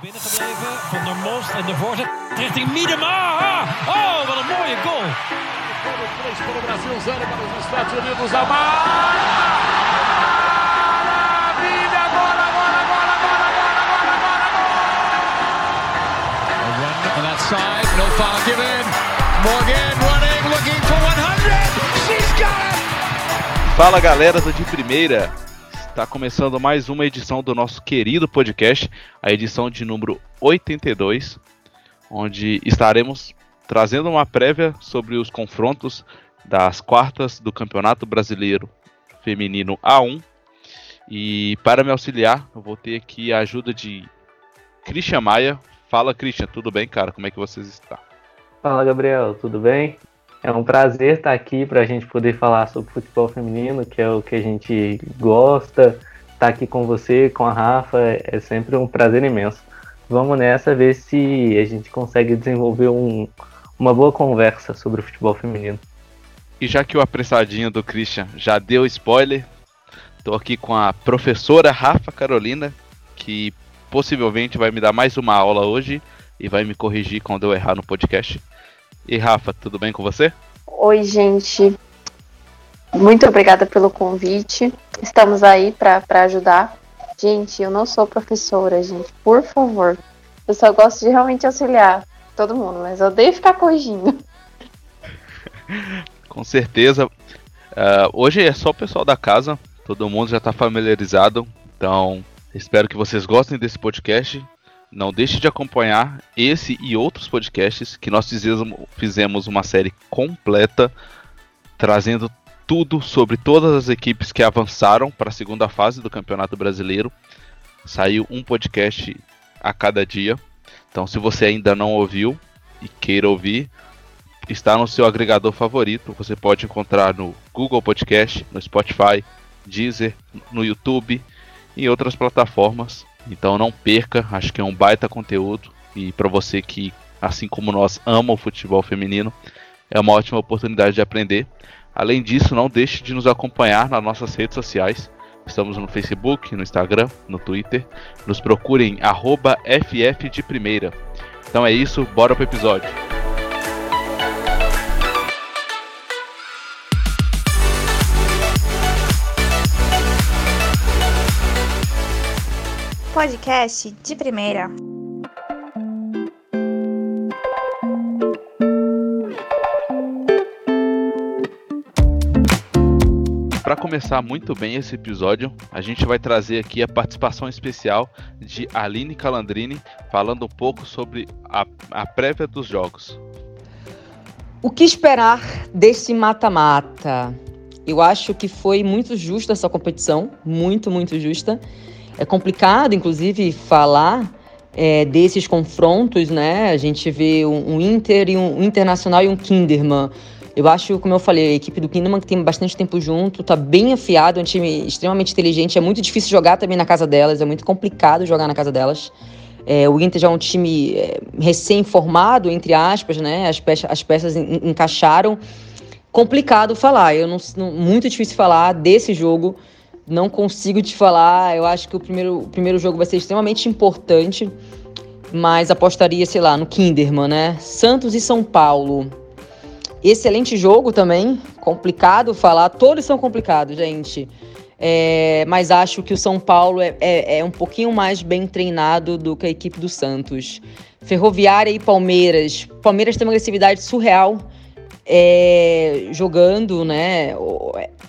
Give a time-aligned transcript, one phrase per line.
[0.00, 0.72] binnengebleven.
[0.92, 3.16] Van der Most en de voorzet richting Miedema.
[3.86, 5.06] Oh, wat een mooie goal.
[17.16, 18.84] On that side, no foul given.
[19.42, 21.70] Morgan running, looking for 100.
[22.06, 23.74] She's got it!
[23.74, 25.49] Fala galera do De Primeira!
[25.90, 28.88] Está começando mais uma edição do nosso querido podcast,
[29.20, 31.36] a edição de número 82,
[32.08, 33.34] onde estaremos
[33.66, 36.04] trazendo uma prévia sobre os confrontos
[36.44, 38.70] das quartas do Campeonato Brasileiro
[39.22, 40.22] Feminino A1.
[41.10, 44.08] E para me auxiliar, eu vou ter aqui a ajuda de
[44.84, 45.58] Christian Maia.
[45.88, 47.10] Fala Christian, tudo bem, cara?
[47.10, 47.98] Como é que vocês estão?
[48.62, 49.98] Fala Gabriel, tudo bem?
[50.42, 54.08] É um prazer estar aqui para a gente poder falar sobre futebol feminino, que é
[54.08, 55.98] o que a gente gosta.
[56.32, 59.62] Estar aqui com você, com a Rafa, é sempre um prazer imenso.
[60.08, 63.28] Vamos nessa ver se a gente consegue desenvolver um,
[63.78, 65.78] uma boa conversa sobre o futebol feminino.
[66.58, 69.44] E já que o apressadinho do Christian já deu spoiler,
[70.18, 72.72] estou aqui com a professora Rafa Carolina,
[73.14, 73.52] que
[73.90, 76.00] possivelmente vai me dar mais uma aula hoje
[76.38, 78.40] e vai me corrigir quando eu errar no podcast.
[79.10, 80.32] E Rafa, tudo bem com você?
[80.64, 81.76] Oi, gente.
[82.94, 84.72] Muito obrigada pelo convite.
[85.02, 86.78] Estamos aí para ajudar.
[87.20, 89.12] Gente, eu não sou professora, gente.
[89.24, 89.98] Por favor.
[90.46, 94.16] Eu só gosto de realmente auxiliar todo mundo, mas eu odeio ficar corrigindo.
[96.28, 97.06] Com certeza.
[97.06, 99.58] Uh, hoje é só o pessoal da casa.
[99.84, 101.44] Todo mundo já está familiarizado.
[101.76, 104.40] Então, espero que vocês gostem desse podcast.
[104.92, 108.28] Não deixe de acompanhar esse e outros podcasts que nós
[108.96, 110.92] fizemos uma série completa
[111.78, 112.30] trazendo
[112.66, 117.10] tudo sobre todas as equipes que avançaram para a segunda fase do Campeonato Brasileiro.
[117.84, 119.16] Saiu um podcast
[119.60, 120.36] a cada dia.
[120.90, 122.38] Então, se você ainda não ouviu
[122.82, 123.70] e queira ouvir,
[124.48, 126.14] está no seu agregador favorito.
[126.18, 129.24] Você pode encontrar no Google Podcast, no Spotify,
[129.64, 130.14] Deezer,
[130.52, 131.22] no YouTube
[131.76, 133.06] e outras plataformas.
[133.28, 137.72] Então não perca, acho que é um baita conteúdo e para você que, assim como
[137.72, 139.32] nós, ama o futebol feminino,
[139.90, 141.46] é uma ótima oportunidade de aprender.
[141.94, 145.10] Além disso, não deixe de nos acompanhar nas nossas redes sociais.
[145.46, 147.86] Estamos no Facebook, no Instagram, no Twitter.
[148.26, 150.92] Nos procurem FF de primeira.
[151.48, 152.88] Então é isso, bora pro episódio.
[163.20, 164.70] Podcast de primeira.
[173.62, 178.08] Para começar muito bem esse episódio, a gente vai trazer aqui a participação especial
[178.38, 179.78] de Aline Calandrini,
[180.10, 183.20] falando um pouco sobre a, a prévia dos jogos.
[184.62, 185.42] O que esperar
[185.74, 187.38] desse mata-mata?
[187.86, 191.60] Eu acho que foi muito justa essa competição, muito, muito justa.
[192.18, 194.30] É complicado, inclusive, falar
[194.76, 196.70] é, desses confrontos, né?
[196.70, 200.10] A gente vê um, um Inter e um, um, Internacional e um Kinderman.
[200.54, 203.56] Eu acho, como eu falei, a equipe do Kinderman que tem bastante tempo junto, tá
[203.56, 205.78] bem afiado, é um time extremamente inteligente.
[205.78, 209.12] É muito difícil jogar também na casa delas, é muito complicado jogar na casa delas.
[209.66, 213.48] É, o Inter já é um time é, recém-formado, entre aspas, né?
[213.48, 215.38] As, peças, as peças en, encaixaram.
[216.10, 219.54] Complicado falar, eu não, não, muito difícil falar desse jogo
[220.10, 221.56] não consigo te falar.
[221.56, 224.50] Eu acho que o primeiro, o primeiro jogo vai ser extremamente importante.
[225.32, 227.56] Mas apostaria, sei lá, no Kinderman, né?
[227.60, 229.08] Santos e São Paulo.
[230.02, 231.40] Excelente jogo também.
[231.60, 232.68] Complicado falar.
[232.70, 234.28] Todos são complicados, gente.
[234.76, 239.16] É, mas acho que o São Paulo é, é, é, um pouquinho mais bem treinado
[239.16, 240.60] do que a equipe do Santos.
[241.02, 242.66] Ferroviária e Palmeiras.
[242.82, 244.38] Palmeiras tem uma agressividade surreal
[245.06, 247.34] é, jogando, né?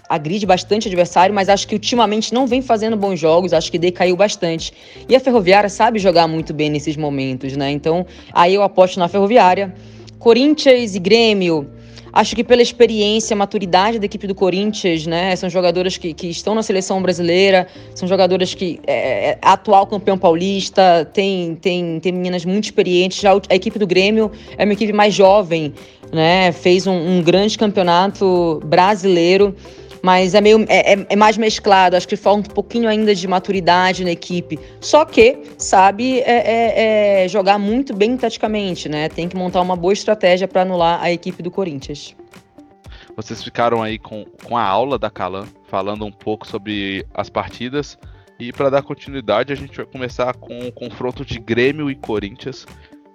[0.09, 4.15] Agride bastante adversário, mas acho que ultimamente não vem fazendo bons jogos, acho que decaiu
[4.15, 4.73] bastante.
[5.07, 7.71] E a Ferroviária sabe jogar muito bem nesses momentos, né?
[7.71, 9.73] Então, aí eu aposto na Ferroviária.
[10.19, 11.67] Corinthians e Grêmio.
[12.13, 15.33] Acho que pela experiência, maturidade da equipe do Corinthians, né?
[15.37, 20.17] São jogadoras que, que estão na seleção brasileira, são jogadoras que é, é atual campeão
[20.17, 23.21] paulista, tem, tem, tem meninas muito experientes.
[23.21, 25.73] Já a equipe do Grêmio é uma equipe mais jovem,
[26.11, 26.51] né?
[26.51, 29.55] Fez um, um grande campeonato brasileiro
[30.01, 31.95] mas é meio é, é, é, mais mesclado.
[31.95, 34.59] Acho que falta um pouquinho ainda de maturidade na equipe.
[34.79, 39.09] Só que sabe é, é, é jogar muito bem taticamente, né?
[39.09, 42.15] Tem que montar uma boa estratégia para anular a equipe do Corinthians.
[43.15, 47.97] Vocês ficaram aí com, com a aula da Calan, falando um pouco sobre as partidas.
[48.39, 52.65] E para dar continuidade, a gente vai começar com o confronto de Grêmio e Corinthians.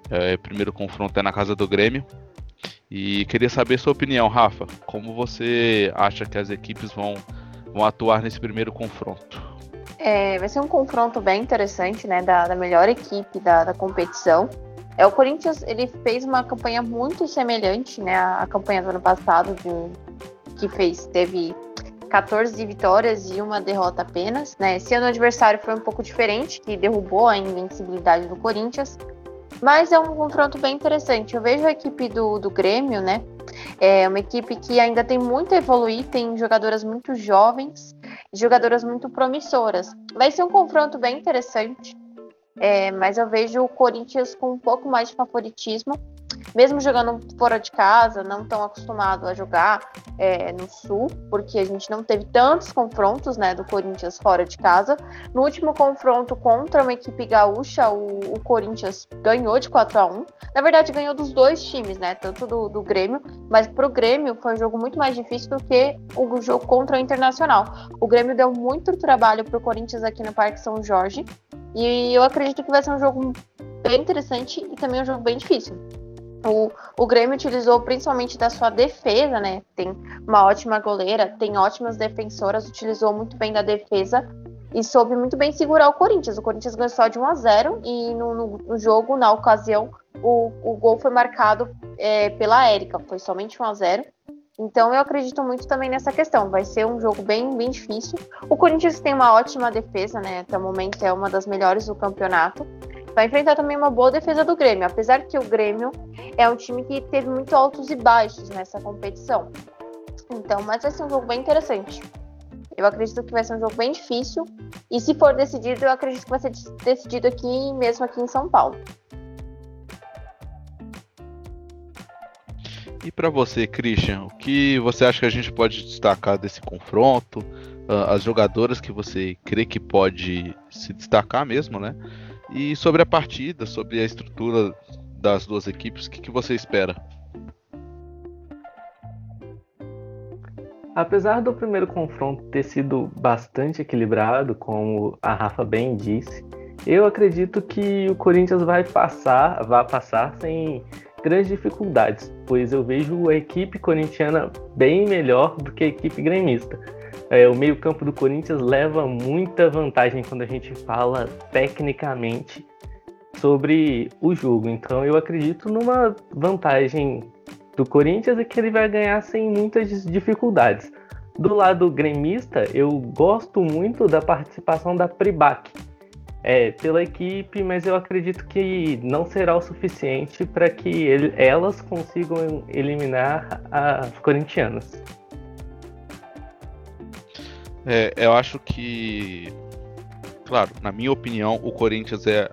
[0.09, 2.05] É, primeiro confronto é na casa do Grêmio.
[2.91, 4.67] E queria saber sua opinião, Rafa.
[4.87, 7.15] Como você acha que as equipes vão,
[7.73, 9.43] vão atuar nesse primeiro confronto?
[9.99, 12.23] É, vai ser um confronto bem interessante, né?
[12.23, 14.49] Da, da melhor equipe da, da, competição.
[14.97, 18.17] É, o Corinthians ele fez uma campanha muito semelhante, né?
[18.17, 21.55] À campanha do ano passado, de, que fez, teve
[22.09, 24.57] 14 vitórias e uma derrota apenas.
[24.59, 24.77] Né?
[24.77, 28.97] Esse ano o adversário foi um pouco diferente, que derrubou a invencibilidade do Corinthians.
[29.63, 31.35] Mas é um confronto bem interessante.
[31.35, 33.23] Eu vejo a equipe do, do Grêmio, né?
[33.81, 37.95] É uma equipe que ainda tem muito a evoluir, tem jogadoras muito jovens,
[38.33, 39.91] jogadoras muito promissoras.
[40.15, 41.97] Vai ser um confronto bem interessante,
[42.59, 45.95] é, mas eu vejo o Corinthians com um pouco mais de favoritismo
[46.55, 49.81] mesmo jogando fora de casa, não tão acostumado a jogar
[50.19, 54.57] é, no Sul, porque a gente não teve tantos confrontos né, do Corinthians fora de
[54.57, 54.97] casa.
[55.35, 60.27] No último confronto contra uma equipe gaúcha, o, o Corinthians ganhou de 4 a 1
[60.55, 62.15] Na verdade, ganhou dos dois times, né?
[62.15, 63.21] Tanto do, do Grêmio,
[63.51, 66.97] mas para o Grêmio foi um jogo muito mais difícil do que o jogo contra
[66.97, 67.65] o Internacional.
[68.01, 71.25] O Grêmio deu muito trabalho para o Corinthians aqui no Parque São Jorge.
[71.75, 73.33] E eu acredito que vai ser um jogo
[73.83, 75.77] bem interessante e também um jogo bem difícil.
[76.47, 79.63] O, o Grêmio utilizou principalmente da sua defesa, né?
[79.75, 79.95] Tem
[80.27, 84.27] uma ótima goleira, tem ótimas defensoras, utilizou muito bem da defesa
[84.73, 86.39] e soube muito bem segurar o Corinthians.
[86.39, 89.91] O Corinthians ganhou só de 1 a 0 e no, no, no jogo, na ocasião,
[90.23, 94.05] o, o gol foi marcado é, pela Érica, foi somente 1 a 0
[94.59, 96.49] então eu acredito muito também nessa questão.
[96.49, 98.19] Vai ser um jogo bem, bem difícil.
[98.49, 100.41] O Corinthians tem uma ótima defesa, né?
[100.41, 102.67] Até o momento é uma das melhores do campeonato
[103.17, 105.91] vai enfrentar também uma boa defesa do Grêmio, apesar que o Grêmio
[106.37, 109.51] é um time que teve muito altos e baixos nessa competição.
[110.31, 112.03] Então, mas vai ser um jogo bem interessante.
[112.77, 114.45] Eu acredito que vai ser um jogo bem difícil.
[114.91, 116.53] E se for decidido, eu acredito que vai ser
[116.85, 118.77] decidido aqui mesmo aqui em São Paulo.
[123.03, 127.39] E para você, Christian, o que você acha que a gente pode destacar desse confronto?
[127.89, 131.95] Uh, as jogadoras que você crê que pode se destacar mesmo, né?
[132.57, 134.75] E sobre a partida, sobre a estrutura
[135.21, 136.97] das duas equipes, o que, que você espera?
[140.95, 146.43] Apesar do primeiro confronto ter sido bastante equilibrado, como a Rafa bem disse,
[146.87, 150.83] eu acredito que o Corinthians vai passar, vai passar sem
[151.23, 156.81] grandes dificuldades, pois eu vejo a equipe corintiana bem melhor do que a equipe gremista.
[157.29, 162.65] É, o meio-campo do Corinthians leva muita vantagem quando a gente fala tecnicamente
[163.39, 164.69] sobre o jogo.
[164.69, 167.23] Então eu acredito numa vantagem
[167.77, 170.91] do Corinthians e que ele vai ganhar sem muitas dificuldades.
[171.39, 175.71] Do lado gremista, eu gosto muito da participação da Pribac
[176.43, 181.83] é, pela equipe, mas eu acredito que não será o suficiente para que ele, elas
[181.83, 185.03] consigam eliminar as corintianas.
[187.87, 189.49] É, eu acho que,
[190.45, 192.51] claro, na minha opinião, o Corinthians é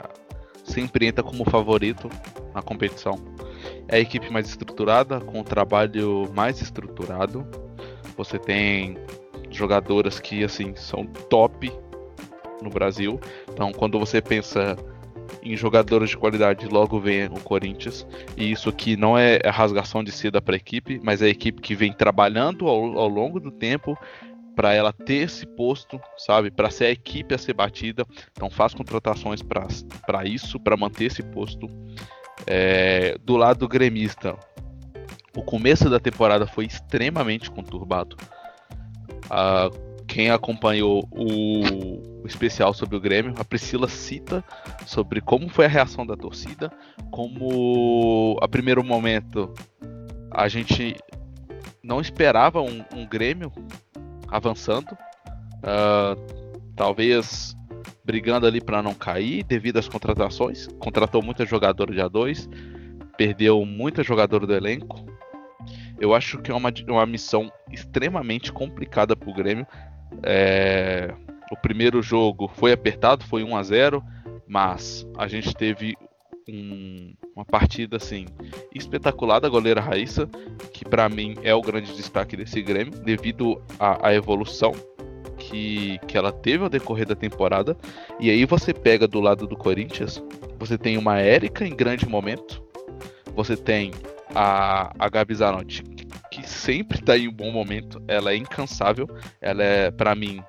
[0.63, 2.07] sempre entra como favorito
[2.53, 3.18] na competição.
[3.88, 7.45] É a equipe mais estruturada, com o trabalho mais estruturado.
[8.15, 8.97] Você tem
[9.50, 11.71] jogadoras que assim são top
[12.62, 13.19] no Brasil.
[13.51, 14.77] Então, quando você pensa
[15.41, 18.06] em jogadores de qualidade, logo vem o Corinthians.
[18.37, 21.61] E isso aqui não é rasgação de seda para a equipe, mas é a equipe
[21.61, 23.97] que vem trabalhando ao, ao longo do tempo
[24.56, 26.52] para ela ter esse posto, sabe?
[26.52, 28.06] Para ser a equipe a ser batida.
[28.31, 31.68] Então faz contratações para isso, para manter esse posto.
[32.45, 34.36] É, do lado gremista,
[35.36, 38.18] o começo da temporada foi extremamente conturbado.
[39.30, 39.69] Ah,
[40.07, 44.44] quem acompanhou o, o, especial sobre o Grêmio, a Priscila cita
[44.86, 46.72] sobre como foi a reação da torcida,
[47.10, 49.52] como a primeiro momento
[50.30, 50.95] a gente
[51.81, 53.52] não esperava um, um Grêmio
[54.33, 54.92] avançando.
[55.61, 57.56] Uh, talvez
[58.04, 60.68] brigando ali para não cair devido às contratações.
[60.80, 62.49] Contratou muita jogadora de A2,
[63.16, 65.06] perdeu muita jogadora do elenco.
[65.99, 69.66] Eu acho que é uma, uma missão extremamente complicada para o Grêmio.
[70.23, 71.13] É,
[71.52, 74.04] o primeiro jogo foi apertado, foi 1 a 0
[74.45, 75.95] mas a gente teve
[76.50, 78.26] um, uma partida assim
[78.73, 80.28] espetacular da goleira Raíssa,
[80.73, 84.73] que para mim é o grande destaque desse Grêmio, devido à evolução
[85.38, 87.78] que, que ela teve ao decorrer da temporada.
[88.19, 90.23] E aí você pega do lado do Corinthians,
[90.57, 92.64] você tem uma Érica em grande momento,
[93.35, 93.92] você tem
[94.33, 95.83] a, a Gabi Zanotti,
[96.31, 99.07] que sempre está em um bom momento, ela é incansável,
[99.42, 100.42] ela é, para mim,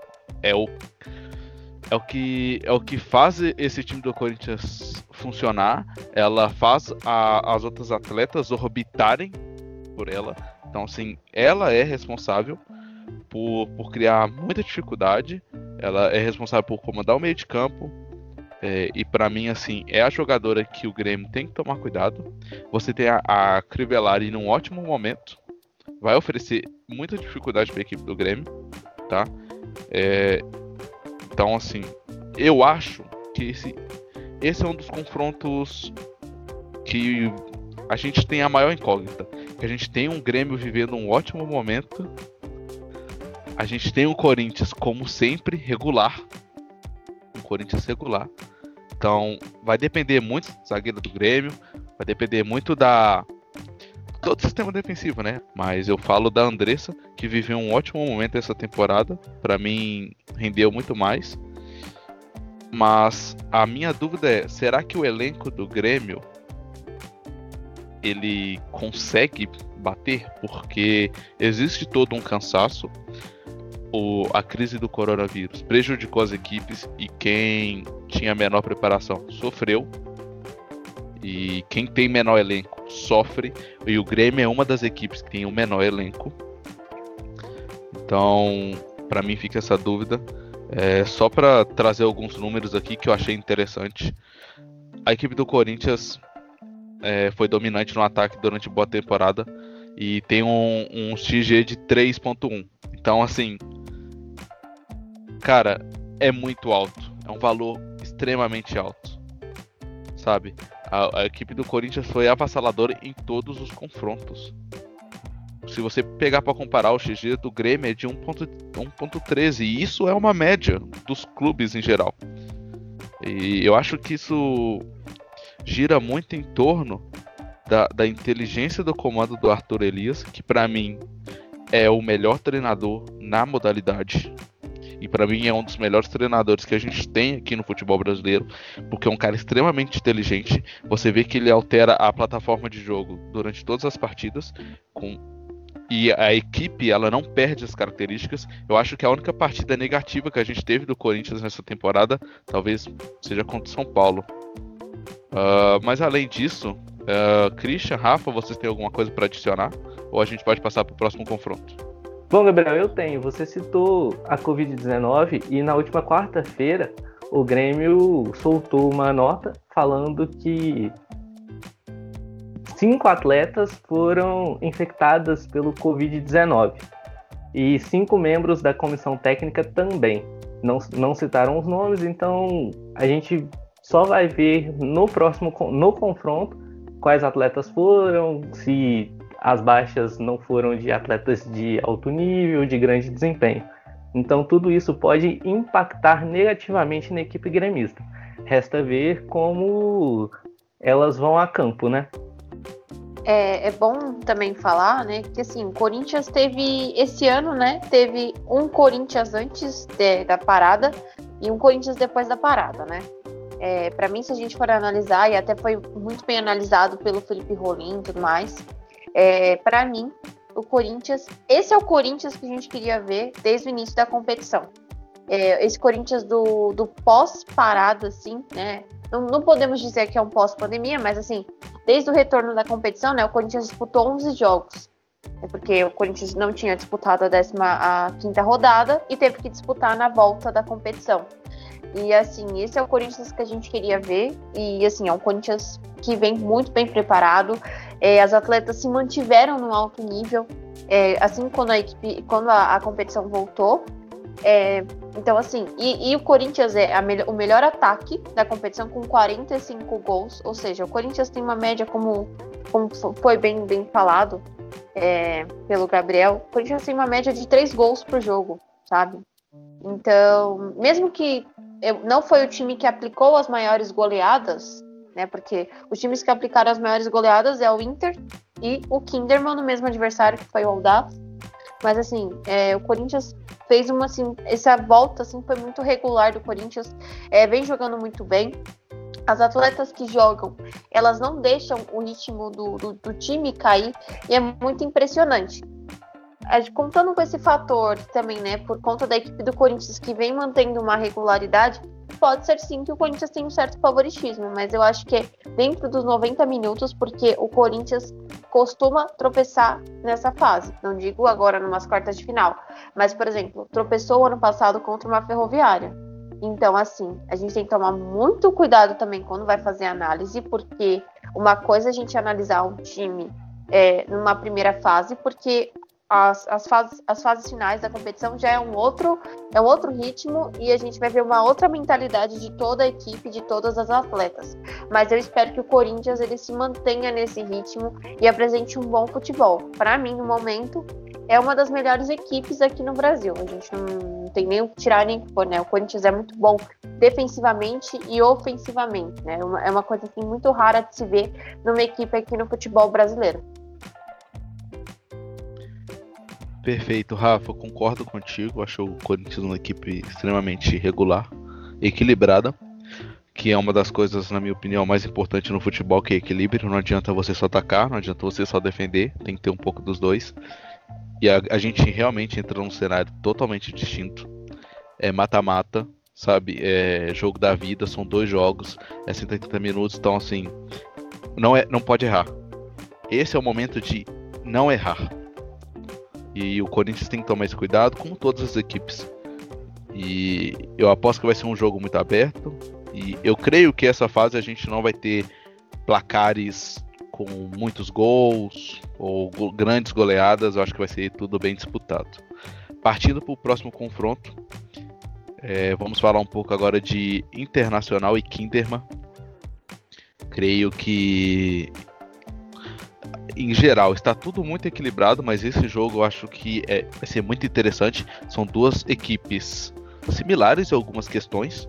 [0.42, 0.66] é o
[1.94, 5.86] é o que é o que faz esse time do Corinthians funcionar.
[6.12, 9.30] Ela faz a, as outras atletas orbitarem
[9.96, 10.34] por ela.
[10.68, 12.58] Então, assim, ela é responsável
[13.28, 15.40] por, por criar muita dificuldade.
[15.78, 17.90] Ela é responsável por comandar o meio de campo.
[18.60, 22.34] É, e para mim, assim, é a jogadora que o Grêmio tem que tomar cuidado.
[22.72, 25.38] Você tem a, a Crivellari num ótimo momento.
[26.00, 28.44] Vai oferecer muita dificuldade para a equipe do Grêmio,
[29.08, 29.24] tá?
[29.90, 30.40] É,
[31.34, 31.82] então, assim,
[32.38, 33.02] eu acho
[33.34, 33.74] que esse,
[34.40, 35.92] esse é um dos confrontos
[36.84, 37.24] que
[37.88, 39.24] a gente tem a maior incógnita.
[39.58, 42.08] Que a gente tem um Grêmio vivendo um ótimo momento.
[43.56, 46.20] A gente tem um Corinthians, como sempre, regular.
[47.36, 48.28] Um Corinthians regular.
[48.96, 51.50] Então, vai depender muito do zagueiro do Grêmio.
[51.98, 53.24] Vai depender muito da.
[54.24, 55.42] Todo sistema defensivo, né?
[55.54, 59.16] Mas eu falo da Andressa, que viveu um ótimo momento essa temporada.
[59.42, 61.38] Para mim, rendeu muito mais.
[62.72, 66.22] Mas a minha dúvida é: será que o elenco do Grêmio
[68.02, 70.26] ele consegue bater?
[70.40, 72.90] Porque existe todo um cansaço.
[73.92, 79.86] O, a crise do coronavírus prejudicou as equipes e quem tinha menor preparação sofreu.
[81.22, 83.52] E quem tem menor elenco sofre.
[83.86, 86.32] E o Grêmio é uma das equipes que tem o menor elenco.
[88.04, 88.72] Então,
[89.08, 90.20] para mim fica essa dúvida.
[90.70, 94.14] É, só para trazer alguns números aqui que eu achei interessante.
[95.04, 96.18] A equipe do Corinthians
[97.02, 99.44] é, foi dominante no ataque durante boa temporada
[99.96, 102.66] e tem um, um XG de 3.1.
[102.92, 103.58] Então, assim,
[105.40, 105.86] cara,
[106.18, 107.12] é muito alto.
[107.26, 109.20] É um valor extremamente alto.
[110.16, 110.54] Sabe?
[110.90, 114.54] A, a equipe do Corinthians foi avassaladora em todos os confrontos
[115.74, 120.14] se você pegar para comparar o XG do Grêmio é de 1.13 e isso é
[120.14, 122.14] uma média dos clubes em geral.
[123.24, 124.80] E eu acho que isso
[125.64, 127.10] gira muito em torno
[127.66, 130.98] da, da inteligência do comando do Arthur Elias, que para mim
[131.72, 134.32] é o melhor treinador na modalidade.
[135.04, 137.98] E para mim é um dos melhores treinadores que a gente tem aqui no futebol
[137.98, 138.46] brasileiro,
[138.88, 140.64] porque é um cara extremamente inteligente.
[140.88, 144.50] Você vê que ele altera a plataforma de jogo durante todas as partidas,
[144.94, 145.20] com
[145.90, 148.48] e a equipe ela não perde as características.
[148.66, 152.18] Eu acho que a única partida negativa que a gente teve do Corinthians nessa temporada
[152.46, 152.88] talvez
[153.20, 154.24] seja contra o São Paulo.
[155.30, 159.70] Uh, mas além disso, uh, Christian, Rafa, vocês têm alguma coisa para adicionar?
[160.10, 161.93] Ou a gente pode passar para o próximo confronto?
[162.34, 163.20] Bom, Gabriel, eu tenho.
[163.20, 166.92] Você citou a Covid-19 e na última quarta-feira
[167.30, 170.90] o Grêmio soltou uma nota falando que
[172.74, 176.72] cinco atletas foram infectadas pelo Covid-19
[177.54, 180.24] e cinco membros da comissão técnica também.
[180.60, 183.46] Não, não citaram os nomes, então a gente
[183.80, 186.58] só vai ver no próximo no confronto
[187.00, 189.13] quais atletas foram, se
[189.44, 193.62] as baixas não foram de atletas de alto nível, de grande desempenho.
[194.14, 198.02] Então tudo isso pode impactar negativamente na equipe gremista.
[198.44, 200.30] Resta ver como
[200.80, 202.08] elas vão a campo, né?
[203.24, 208.68] é, é, bom também falar, né, que assim, Corinthians teve esse ano, né, teve um
[208.68, 210.90] Corinthians antes de, da parada
[211.40, 213.00] e um Corinthians depois da parada, né.
[213.60, 217.20] É, para mim, se a gente for analisar, e até foi muito bem analisado pelo
[217.22, 218.62] Felipe Rolim e tudo mais,
[219.14, 220.12] é, para mim,
[220.54, 224.04] o Corinthians, esse é o Corinthians que a gente queria ver desde o início da
[224.04, 224.68] competição.
[225.28, 230.28] É, esse Corinthians do, do pós-parada, assim, né, não, não podemos dizer que é um
[230.28, 231.46] pós-pandemia, mas assim,
[231.86, 234.90] desde o retorno da competição, né, o Corinthians disputou 11 jogos.
[235.42, 240.08] É porque o Corinthians não tinha disputado a 15 rodada e teve que disputar na
[240.08, 241.24] volta da competição.
[241.94, 244.36] E assim, esse é o Corinthians que a gente queria ver.
[244.54, 247.58] E assim, é um Corinthians que vem muito bem preparado.
[248.00, 250.46] É, as atletas se mantiveram no alto nível.
[250.88, 253.84] É, assim quando a equipe, quando a, a competição voltou,
[254.42, 254.84] é,
[255.16, 256.90] então, assim, e, e, o Corinthians é
[257.26, 261.86] o melhor ataque da competição com 45 gols, ou seja, o Corinthians tem uma média,
[261.86, 262.28] como,
[262.72, 264.42] como foi bem, bem falado
[264.94, 269.18] é, pelo Gabriel, o Corinthians tem uma média de 3 gols por jogo, sabe?
[269.84, 271.46] Então, mesmo que
[271.92, 274.82] não foi o time que aplicou as maiores goleadas,
[275.14, 275.26] né?
[275.26, 278.16] Porque os times que aplicaram as maiores goleadas é o Inter
[278.62, 281.20] e o Kinderman, no mesmo adversário que foi o Aldax.
[281.82, 283.34] Mas assim, é, o Corinthians
[283.68, 286.94] fez uma assim, essa volta assim foi muito regular do Corinthians,
[287.30, 288.52] é, vem jogando muito bem.
[289.26, 290.54] As atletas que jogam,
[290.90, 293.92] elas não deixam o ritmo do, do, do time cair
[294.28, 295.62] e é muito impressionante.
[296.74, 300.80] Contando com esse fator também, né, por conta da equipe do Corinthians que vem mantendo
[300.80, 301.80] uma regularidade,
[302.18, 305.26] pode ser sim que o Corinthians tenha um certo favoritismo, mas eu acho que é
[305.56, 308.14] dentro dos 90 minutos, porque o Corinthians
[308.50, 310.72] costuma tropeçar nessa fase.
[310.82, 312.56] Não digo agora numas quartas de final,
[312.94, 315.94] mas, por exemplo, tropeçou ano passado contra uma ferroviária.
[316.42, 321.02] Então, assim, a gente tem que tomar muito cuidado também quando vai fazer análise, porque
[321.34, 323.30] uma coisa é a gente analisar um time
[323.70, 325.72] é, numa primeira fase, porque
[326.08, 329.18] as, as, fases, as fases finais da competição já é um outro
[329.54, 332.88] é um outro ritmo e a gente vai ver uma outra mentalidade de toda a
[332.88, 334.56] equipe, de todas as atletas.
[334.90, 339.06] Mas eu espero que o Corinthians ele se mantenha nesse ritmo e apresente um bom
[339.06, 339.58] futebol.
[339.78, 340.84] Para mim, no momento,
[341.28, 343.32] é uma das melhores equipes aqui no Brasil.
[343.36, 345.60] A gente não tem nem o que tirar nem o que pôr, né?
[345.60, 346.56] O Corinthians é muito bom
[346.98, 349.38] defensivamente e ofensivamente, né?
[349.40, 351.32] É uma, é coisa assim, muito rara de se ver
[351.64, 353.42] numa equipe aqui no futebol brasileiro.
[356.64, 358.62] Perfeito, Rafa, concordo contigo.
[358.62, 361.28] Acho o Corinthians uma equipe extremamente regular,
[361.80, 362.54] equilibrada,
[363.34, 366.70] que é uma das coisas, na minha opinião, mais importantes no futebol, que é equilíbrio.
[366.70, 369.82] Não adianta você só atacar, não adianta você só defender, tem que ter um pouco
[369.82, 370.34] dos dois.
[371.20, 374.26] E a, a gente realmente entra num cenário totalmente distinto.
[374.98, 376.58] É mata-mata, sabe?
[376.62, 380.48] É jogo da vida, são dois jogos, é 180 minutos, então assim,
[381.36, 382.24] não, é, não pode errar.
[383.10, 384.06] Esse é o momento de
[384.42, 385.23] não errar
[386.34, 389.10] e o Corinthians tem que tomar esse cuidado, como todas as equipes.
[389.94, 392.52] E eu aposto que vai ser um jogo muito aberto.
[392.92, 395.24] E eu creio que essa fase a gente não vai ter
[395.86, 397.24] placares com
[397.56, 400.56] muitos gols ou grandes goleadas.
[400.56, 402.08] Eu acho que vai ser tudo bem disputado.
[402.82, 404.34] Partindo para o próximo confronto,
[405.38, 408.82] é, vamos falar um pouco agora de Internacional e Kinderman.
[410.30, 411.70] Creio que
[413.36, 417.22] em geral, está tudo muito equilibrado, mas esse jogo eu acho que é, vai ser
[417.22, 418.06] muito interessante.
[418.28, 419.74] São duas equipes
[420.10, 421.68] similares em algumas questões.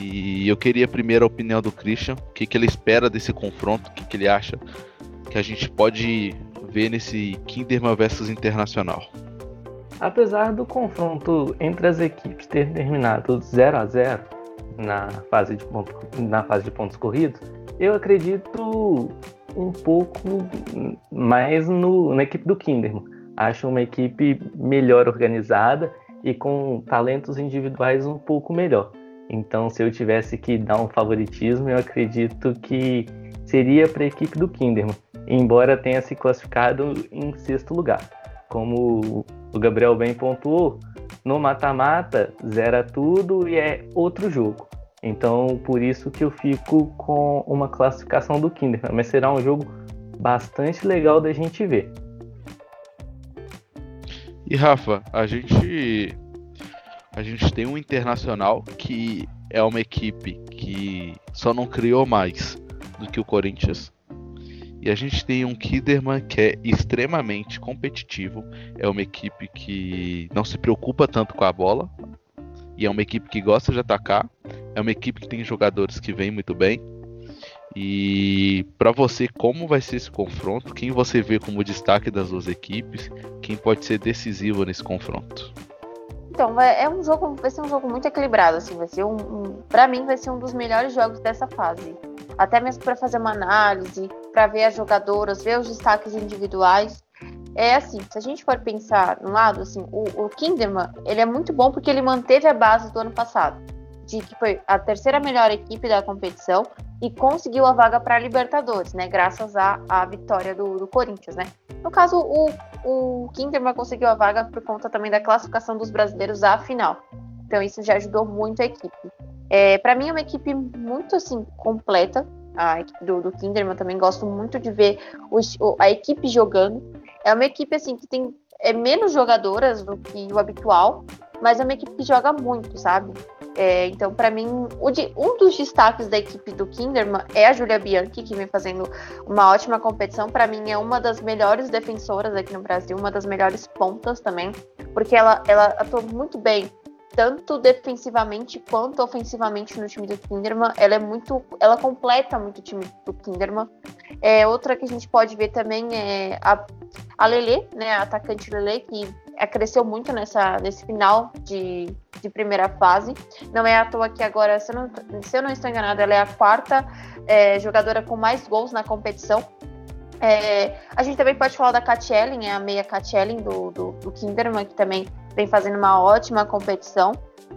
[0.00, 3.90] E eu queria primeiro a opinião do Christian, o que, que ele espera desse confronto,
[3.90, 4.58] o que, que ele acha
[5.30, 6.34] que a gente pode
[6.68, 9.02] ver nesse Kinderman versus Internacional.
[10.00, 14.22] Apesar do confronto entre as equipes ter terminado 0 a 0
[14.78, 17.40] na fase de, ponto, na fase de pontos corridos,
[17.78, 19.10] eu acredito
[19.56, 20.18] um pouco
[21.10, 23.04] mais no, na equipe do Kinderman.
[23.36, 28.92] Acho uma equipe melhor organizada e com talentos individuais um pouco melhor.
[29.28, 33.06] Então, se eu tivesse que dar um favoritismo, eu acredito que
[33.44, 34.94] seria para a equipe do Kinderman,
[35.26, 38.00] embora tenha se classificado em sexto lugar.
[38.48, 40.78] Como o Gabriel bem pontuou,
[41.24, 44.68] no mata-mata zera tudo e é outro jogo.
[45.02, 48.92] Então, por isso que eu fico com uma classificação do Kinderman.
[48.94, 49.66] Mas será um jogo
[50.18, 51.92] bastante legal da gente ver.
[54.46, 56.16] E Rafa, a gente
[57.14, 62.56] a gente tem um internacional que é uma equipe que só não criou mais
[62.98, 63.92] do que o Corinthians.
[64.80, 68.44] E a gente tem um Kinderman que é extremamente competitivo.
[68.78, 71.88] É uma equipe que não se preocupa tanto com a bola.
[72.82, 74.28] E é uma equipe que gosta de atacar.
[74.74, 76.82] É uma equipe que tem jogadores que vêm muito bem.
[77.76, 80.74] E para você, como vai ser esse confronto?
[80.74, 83.08] Quem você vê como destaque das duas equipes?
[83.40, 85.54] Quem pode ser decisivo nesse confronto?
[86.28, 89.62] Então, é um jogo, vai ser um jogo muito equilibrado, assim, vai ser um, um
[89.68, 91.96] para mim vai ser um dos melhores jogos dessa fase.
[92.36, 97.00] Até mesmo para fazer uma análise, para ver as jogadoras, ver os destaques individuais.
[97.54, 101.26] É assim, se a gente for pensar no lado, assim, o, o Kinderman, ele é
[101.26, 103.60] muito bom porque ele manteve a base do ano passado
[104.06, 106.64] de que foi a terceira melhor equipe da competição
[107.00, 109.08] e conseguiu a vaga para a Libertadores, né?
[109.08, 111.46] Graças à, à vitória do, do, Corinthians, né?
[111.82, 112.50] No caso, o,
[112.84, 116.98] o Kinderman conseguiu a vaga por conta também da classificação dos brasileiros à final.
[117.46, 119.12] Então isso já ajudou muito a equipe.
[119.50, 122.26] É, para mim é uma equipe muito assim completa.
[122.54, 124.98] A equipe do, do Kinderman também gosto muito de ver
[125.30, 125.40] o,
[125.78, 126.82] a equipe jogando.
[127.24, 131.04] É uma equipe assim que tem é, menos jogadoras do que o habitual,
[131.40, 133.12] mas é uma equipe que joga muito, sabe?
[133.56, 134.46] É, então, para mim,
[134.92, 138.88] de, um dos destaques da equipe do Kinderman é a Julia Bianchi, que vem fazendo
[139.26, 140.28] uma ótima competição.
[140.28, 144.52] Para mim, é uma das melhores defensoras aqui no Brasil, uma das melhores pontas também,
[144.94, 146.70] porque ela, ela atua muito bem,
[147.14, 150.72] tanto defensivamente quanto ofensivamente no time do Kinderman.
[150.76, 151.42] Ela é muito.
[151.60, 153.68] Ela completa muito o time do Kinderman.
[154.20, 156.64] É, outra que a gente pode ver também é a,
[157.18, 157.94] a Lele, né?
[157.94, 163.14] A atacante Lele, que é, cresceu muito nessa, nesse final de, de primeira fase.
[163.52, 164.90] Não é à toa que agora, se eu não,
[165.22, 166.86] se eu não estou enganada, ela é a quarta
[167.26, 169.44] é, jogadora com mais gols na competição.
[170.22, 173.72] É, a gente também pode falar da Kat Ellen, é a meia Kat Ellen do,
[173.72, 175.04] do, do Kinderman, que também
[175.34, 177.10] vem fazendo uma ótima competição.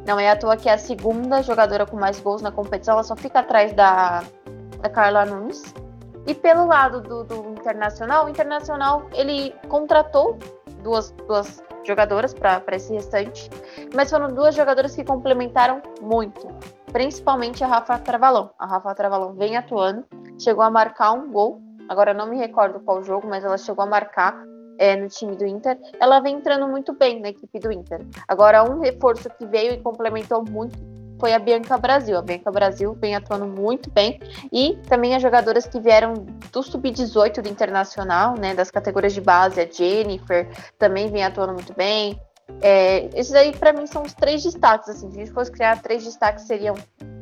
[0.08, 3.04] Não é à toa que é a segunda jogadora com mais gols na competição, ela
[3.04, 4.24] só fica atrás da,
[4.82, 5.76] da Carla Nunes.
[6.26, 10.40] E pelo lado do, do Internacional, o Internacional ele contratou
[10.82, 13.48] duas, duas jogadoras para esse restante,
[13.94, 16.48] mas foram duas jogadoras que complementaram muito,
[16.92, 18.50] principalmente a Rafa Travalão.
[18.58, 20.04] A Rafa Travalão vem atuando,
[20.40, 23.88] chegou a marcar um gol, agora não me recordo qual jogo, mas ela chegou a
[23.88, 24.44] marcar
[24.78, 25.78] é, no time do Inter.
[26.00, 28.02] Ela vem entrando muito bem na equipe do Inter.
[28.28, 30.78] Agora, um reforço que veio e complementou muito
[31.20, 32.18] foi a Bianca Brasil.
[32.18, 34.20] A Bianca Brasil vem atuando muito bem
[34.52, 36.14] e também as jogadoras que vieram
[36.52, 41.74] do sub-18 do Internacional, né, das categorias de base, a Jennifer também vem atuando muito
[41.74, 42.20] bem.
[42.62, 45.82] É, esses aí para mim são os três destaques, assim, se a gente fosse criar
[45.82, 46.76] três destaques seriam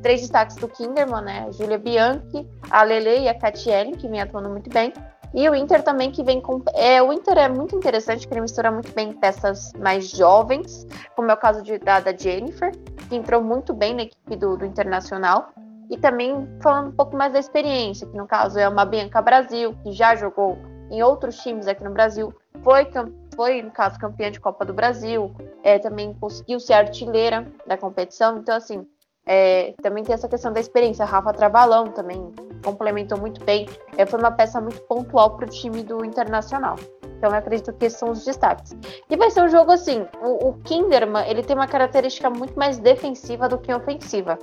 [0.04, 4.22] três destaques do Kinderman, né, a Julia Bianchi, a Lele e a Catiele, que vem
[4.22, 4.94] atuando muito bem.
[5.34, 6.62] E o Inter também que vem com.
[6.76, 10.86] É, o Inter é muito interessante, que ele mistura muito bem peças mais jovens,
[11.16, 12.72] como é o caso de, da, da Jennifer,
[13.10, 15.50] que entrou muito bem na equipe do, do Internacional.
[15.90, 19.76] E também falando um pouco mais da experiência, que no caso é uma Bianca Brasil,
[19.84, 20.58] que já jogou
[20.92, 22.32] em outros times aqui no Brasil,
[22.64, 22.88] foi,
[23.36, 28.38] foi no caso, campeã de Copa do Brasil, é, também conseguiu ser artilheira da competição.
[28.38, 28.86] Então, assim,
[29.26, 31.04] é, também tem essa questão da experiência.
[31.04, 32.32] A Rafa Trabalão também
[32.64, 33.68] complementou muito bem.
[33.98, 36.76] É, foi uma peça muito pontual para o time do Internacional.
[37.18, 38.76] Então eu acredito que esses são os destaques.
[39.10, 42.78] E vai ser um jogo assim, o, o Kinderman ele tem uma característica muito mais
[42.80, 44.38] defensiva do que ofensiva.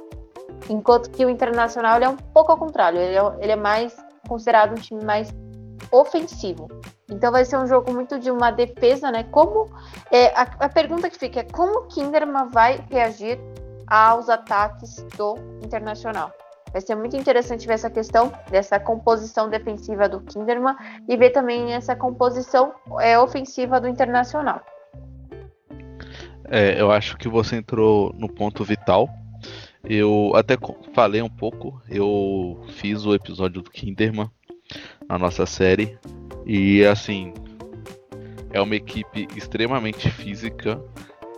[0.68, 3.94] Enquanto que o Internacional ele é um pouco ao contrário, ele é, ele é mais
[4.26, 5.30] considerado um time mais
[5.92, 6.68] ofensivo.
[7.10, 9.24] Então vai ser um jogo muito de uma defesa, né?
[9.24, 9.68] Como
[10.10, 13.38] é, a, a pergunta que fica é como o Kinderman vai reagir
[13.90, 16.32] aos ataques do Internacional.
[16.72, 20.76] Vai ser muito interessante ver essa questão dessa composição defensiva do Kinderman
[21.08, 24.62] e ver também essa composição é, ofensiva do Internacional.
[26.48, 29.08] É, eu acho que você entrou no ponto vital.
[29.82, 30.56] Eu até
[30.94, 34.30] falei um pouco, eu fiz o episódio do Kinderman
[35.08, 35.98] na nossa série
[36.46, 37.32] e assim
[38.52, 40.80] é uma equipe extremamente física,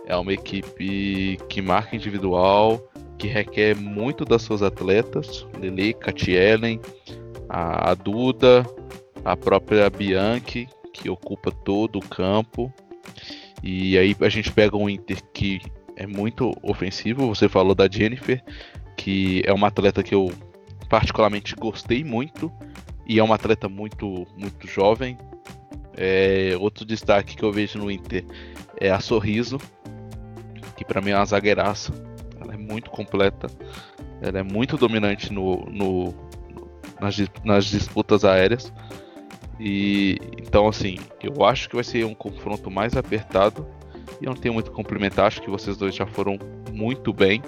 [0.05, 2.81] é uma equipe que marca individual,
[3.17, 6.79] que requer muito das suas atletas, Lele, Katielen,
[7.47, 8.65] a, a Duda,
[9.23, 12.71] a própria Bianchi, que ocupa todo o campo.
[13.61, 15.61] E aí a gente pega um Inter que
[15.95, 17.27] é muito ofensivo.
[17.27, 18.43] Você falou da Jennifer,
[18.97, 20.31] que é uma atleta que eu
[20.89, 22.51] particularmente gostei muito
[23.07, 25.17] e é uma atleta muito muito jovem.
[25.95, 28.25] É, outro destaque que eu vejo no Inter
[28.79, 29.59] é a Sorriso,
[30.75, 31.93] que para mim é uma zagueiraça.
[32.39, 33.47] Ela é muito completa,
[34.21, 36.13] ela é muito dominante no, no
[36.99, 38.71] nas, nas disputas aéreas.
[39.59, 43.67] E então assim, eu acho que vai ser um confronto mais apertado.
[44.21, 46.37] E eu não tenho muito a complementar, acho que vocês dois já foram
[46.71, 47.41] muito bem.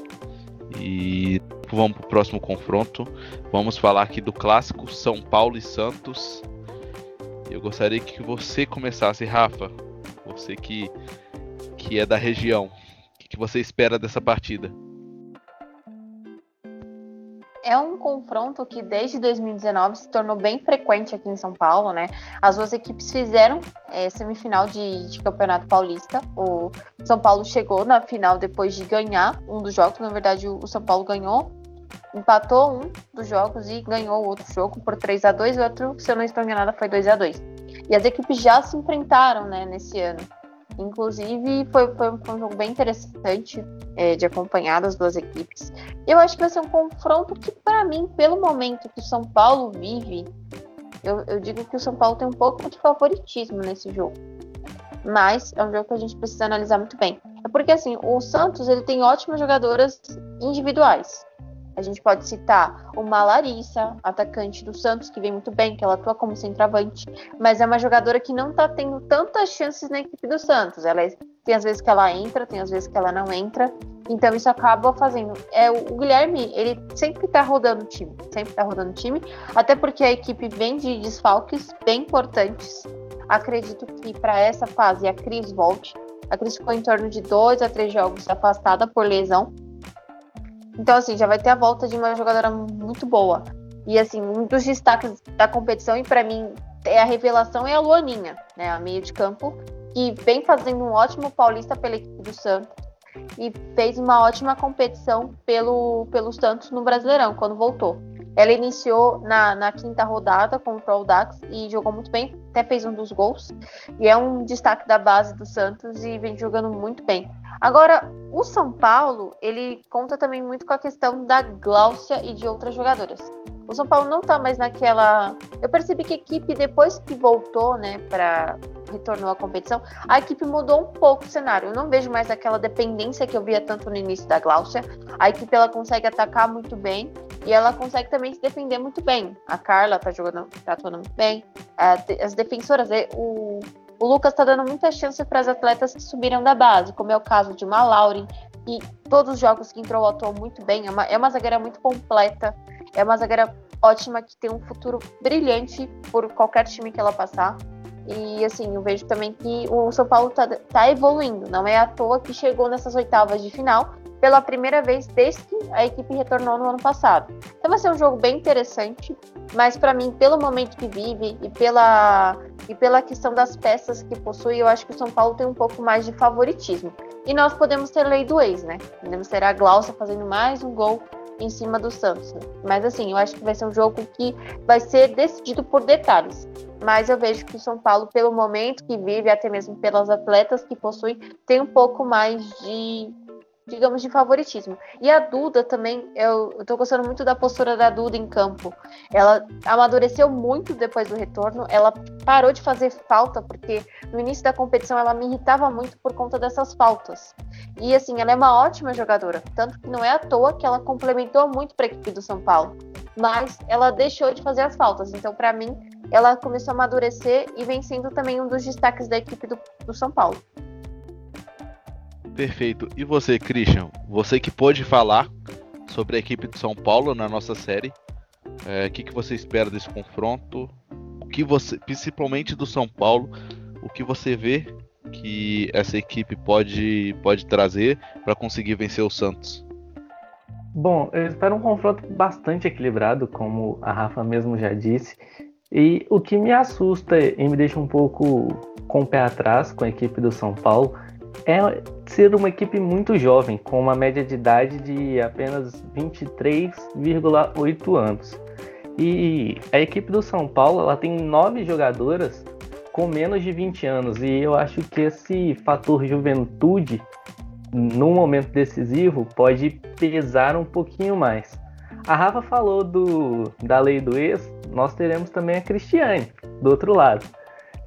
[0.79, 3.05] E vamos para o próximo confronto.
[3.51, 6.41] Vamos falar aqui do clássico São Paulo e Santos.
[7.49, 9.71] Eu gostaria que você começasse, Rafa.
[10.25, 10.89] Você que,
[11.77, 12.71] que é da região
[13.35, 14.71] que você espera dessa partida?
[17.65, 22.05] é um confronto que desde 2019 se tornou bem frequente aqui em São Paulo, né?
[22.39, 23.59] As duas equipes fizeram
[23.91, 26.21] é, semifinal de, de, Campeonato Paulista.
[26.37, 26.69] O
[27.03, 29.97] São Paulo chegou na final depois de ganhar um dos jogos.
[29.97, 31.51] Na verdade, o, São Paulo ganhou,
[32.13, 35.95] empatou um dos jogos e ganhou o outro jogo por 3 a 2 O outro,
[35.97, 37.43] se eu não estou enganada, foi 2 a 2
[37.89, 40.19] E as equipes já se enfrentaram, né, nesse ano.
[40.77, 43.63] Inclusive, foi, foi, foi um jogo bem interessante
[43.95, 45.71] é, de acompanhar das duas equipes.
[46.05, 49.23] Eu acho que vai ser um confronto que, para mim, pelo momento que o São
[49.23, 50.25] Paulo vive,
[51.03, 54.15] eu, eu, digo que o São Paulo tem um pouco de favoritismo nesse jogo.
[55.05, 57.21] Mas é um jogo que a gente precisa analisar muito bem.
[57.45, 60.01] É porque, assim, o Santos ele tem ótimas jogadoras
[60.41, 61.24] individuais.
[61.75, 65.95] A gente pode citar uma Larissa, atacante do Santos, que vem muito bem, que ela
[65.95, 67.05] atua como centroavante,
[67.39, 70.85] mas é uma jogadora que não tá tendo tantas chances na equipe do Santos.
[70.85, 73.71] Ela é, tem às vezes que ela entra, tem às vezes que ela não entra.
[74.09, 75.33] Então isso acaba fazendo.
[75.51, 79.21] É, o Guilherme, ele sempre tá rodando o time, sempre tá rodando o time,
[79.55, 82.83] até porque a equipe vem de desfalques bem importantes.
[83.27, 85.95] Acredito que para essa fase a Cris volte.
[86.29, 89.53] A Cris ficou em torno de dois a três jogos afastada por lesão.
[90.77, 93.43] Então, assim, já vai ter a volta de uma jogadora muito boa.
[93.87, 97.79] E, assim, um dos destaques da competição, e para mim, é a revelação é a
[97.79, 98.69] Luaninha, né?
[98.69, 99.57] A meio de campo,
[99.93, 102.85] que vem fazendo um ótimo paulista pela equipe do Santos
[103.37, 107.97] e fez uma ótima competição pelo, pelo Santos no Brasileirão, quando voltou.
[108.35, 112.85] Ela iniciou na, na quinta rodada contra o Dax e jogou muito bem, até fez
[112.85, 113.53] um dos gols.
[113.99, 117.29] E é um destaque da base do Santos e vem jogando muito bem.
[117.61, 122.47] Agora, o São Paulo, ele conta também muito com a questão da Gláucia e de
[122.47, 123.19] outras jogadoras.
[123.67, 125.35] O São Paulo não tá mais naquela.
[125.61, 128.57] Eu percebi que a equipe, depois que voltou, né, para
[128.95, 131.69] retornou à competição, a equipe mudou um pouco o cenário.
[131.69, 134.83] Eu não vejo mais aquela dependência que eu via tanto no início da Gláucia.
[135.19, 137.13] A equipe ela consegue atacar muito bem
[137.45, 139.35] e ela consegue também se defender muito bem.
[139.47, 141.43] A Carla tá jogando, tá atuando muito bem.
[141.77, 143.59] As defensoras, é, o,
[143.99, 147.17] o Lucas está dando muita chance para as atletas que subiram da base, como é
[147.17, 148.25] o caso de uma Lauren,
[148.65, 148.79] que
[149.09, 150.87] todos os jogos que entrou atuou muito bem.
[150.87, 152.55] É uma, é uma zagueira muito completa,
[152.93, 157.55] é uma zagueira ótima que tem um futuro brilhante por qualquer time que ela passar.
[158.07, 161.49] E assim, eu vejo também que o São Paulo tá, tá evoluindo.
[161.49, 165.55] Não é à toa que chegou nessas oitavas de final pela primeira vez desde que
[165.71, 167.33] a equipe retornou no ano passado.
[167.59, 169.15] Então vai ser um jogo bem interessante,
[169.53, 172.35] mas para mim, pelo momento que vive e pela,
[172.67, 175.53] e pela questão das peças que possui, eu acho que o São Paulo tem um
[175.53, 176.93] pouco mais de favoritismo.
[177.25, 178.77] E nós podemos ter lei do ex, né?
[179.01, 181.01] Podemos ter a Glaucia fazendo mais um gol
[181.39, 182.33] em cima do Santos.
[182.63, 186.47] Mas assim, eu acho que vai ser um jogo que vai ser decidido por detalhes.
[186.83, 190.63] Mas eu vejo que o São Paulo, pelo momento que vive, até mesmo pelas atletas
[190.63, 193.13] que possui, tem um pouco mais de
[193.67, 194.77] digamos, de favoritismo.
[195.01, 198.73] E a Duda também, eu, eu tô gostando muito da postura da Duda em campo.
[199.11, 201.91] Ela amadureceu muito depois do retorno, ela
[202.23, 206.37] parou de fazer falta, porque no início da competição ela me irritava muito por conta
[206.37, 207.33] dessas faltas.
[207.79, 210.79] E assim, ela é uma ótima jogadora, tanto que não é à toa que ela
[210.79, 212.77] complementou muito para a equipe do São Paulo.
[213.17, 215.75] Mas ela deixou de fazer as faltas, então para mim
[216.11, 219.93] ela começou a amadurecer e vem sendo também um dos destaques da equipe do, do
[219.93, 220.37] São Paulo.
[222.35, 222.89] Perfeito.
[222.97, 223.89] E você, Christian?
[224.09, 225.29] Você que pôde falar
[225.87, 227.93] sobre a equipe de São Paulo na nossa série.
[228.65, 230.69] É, o é, que, que você espera desse confronto?
[231.21, 233.29] O que você, principalmente do São Paulo,
[233.81, 234.67] o que você vê
[235.13, 239.65] que essa equipe pode, pode trazer para conseguir vencer o Santos?
[240.73, 245.15] Bom, eu espero um confronto bastante equilibrado, como a Rafa mesmo já disse.
[245.71, 248.47] E o que me assusta e me deixa um pouco
[248.87, 250.93] com o pé atrás com a equipe do São Paulo
[251.45, 258.39] é ser uma equipe muito jovem, com uma média de idade de apenas 23,8 anos.
[258.97, 262.45] E a equipe do São Paulo ela tem nove jogadoras
[262.91, 267.01] com menos de 20 anos, e eu acho que esse fator juventude,
[267.73, 271.59] num momento decisivo, pode pesar um pouquinho mais.
[272.07, 276.93] A Rafa falou do, da lei do ex, nós teremos também a Cristiane, do outro
[276.93, 277.25] lado.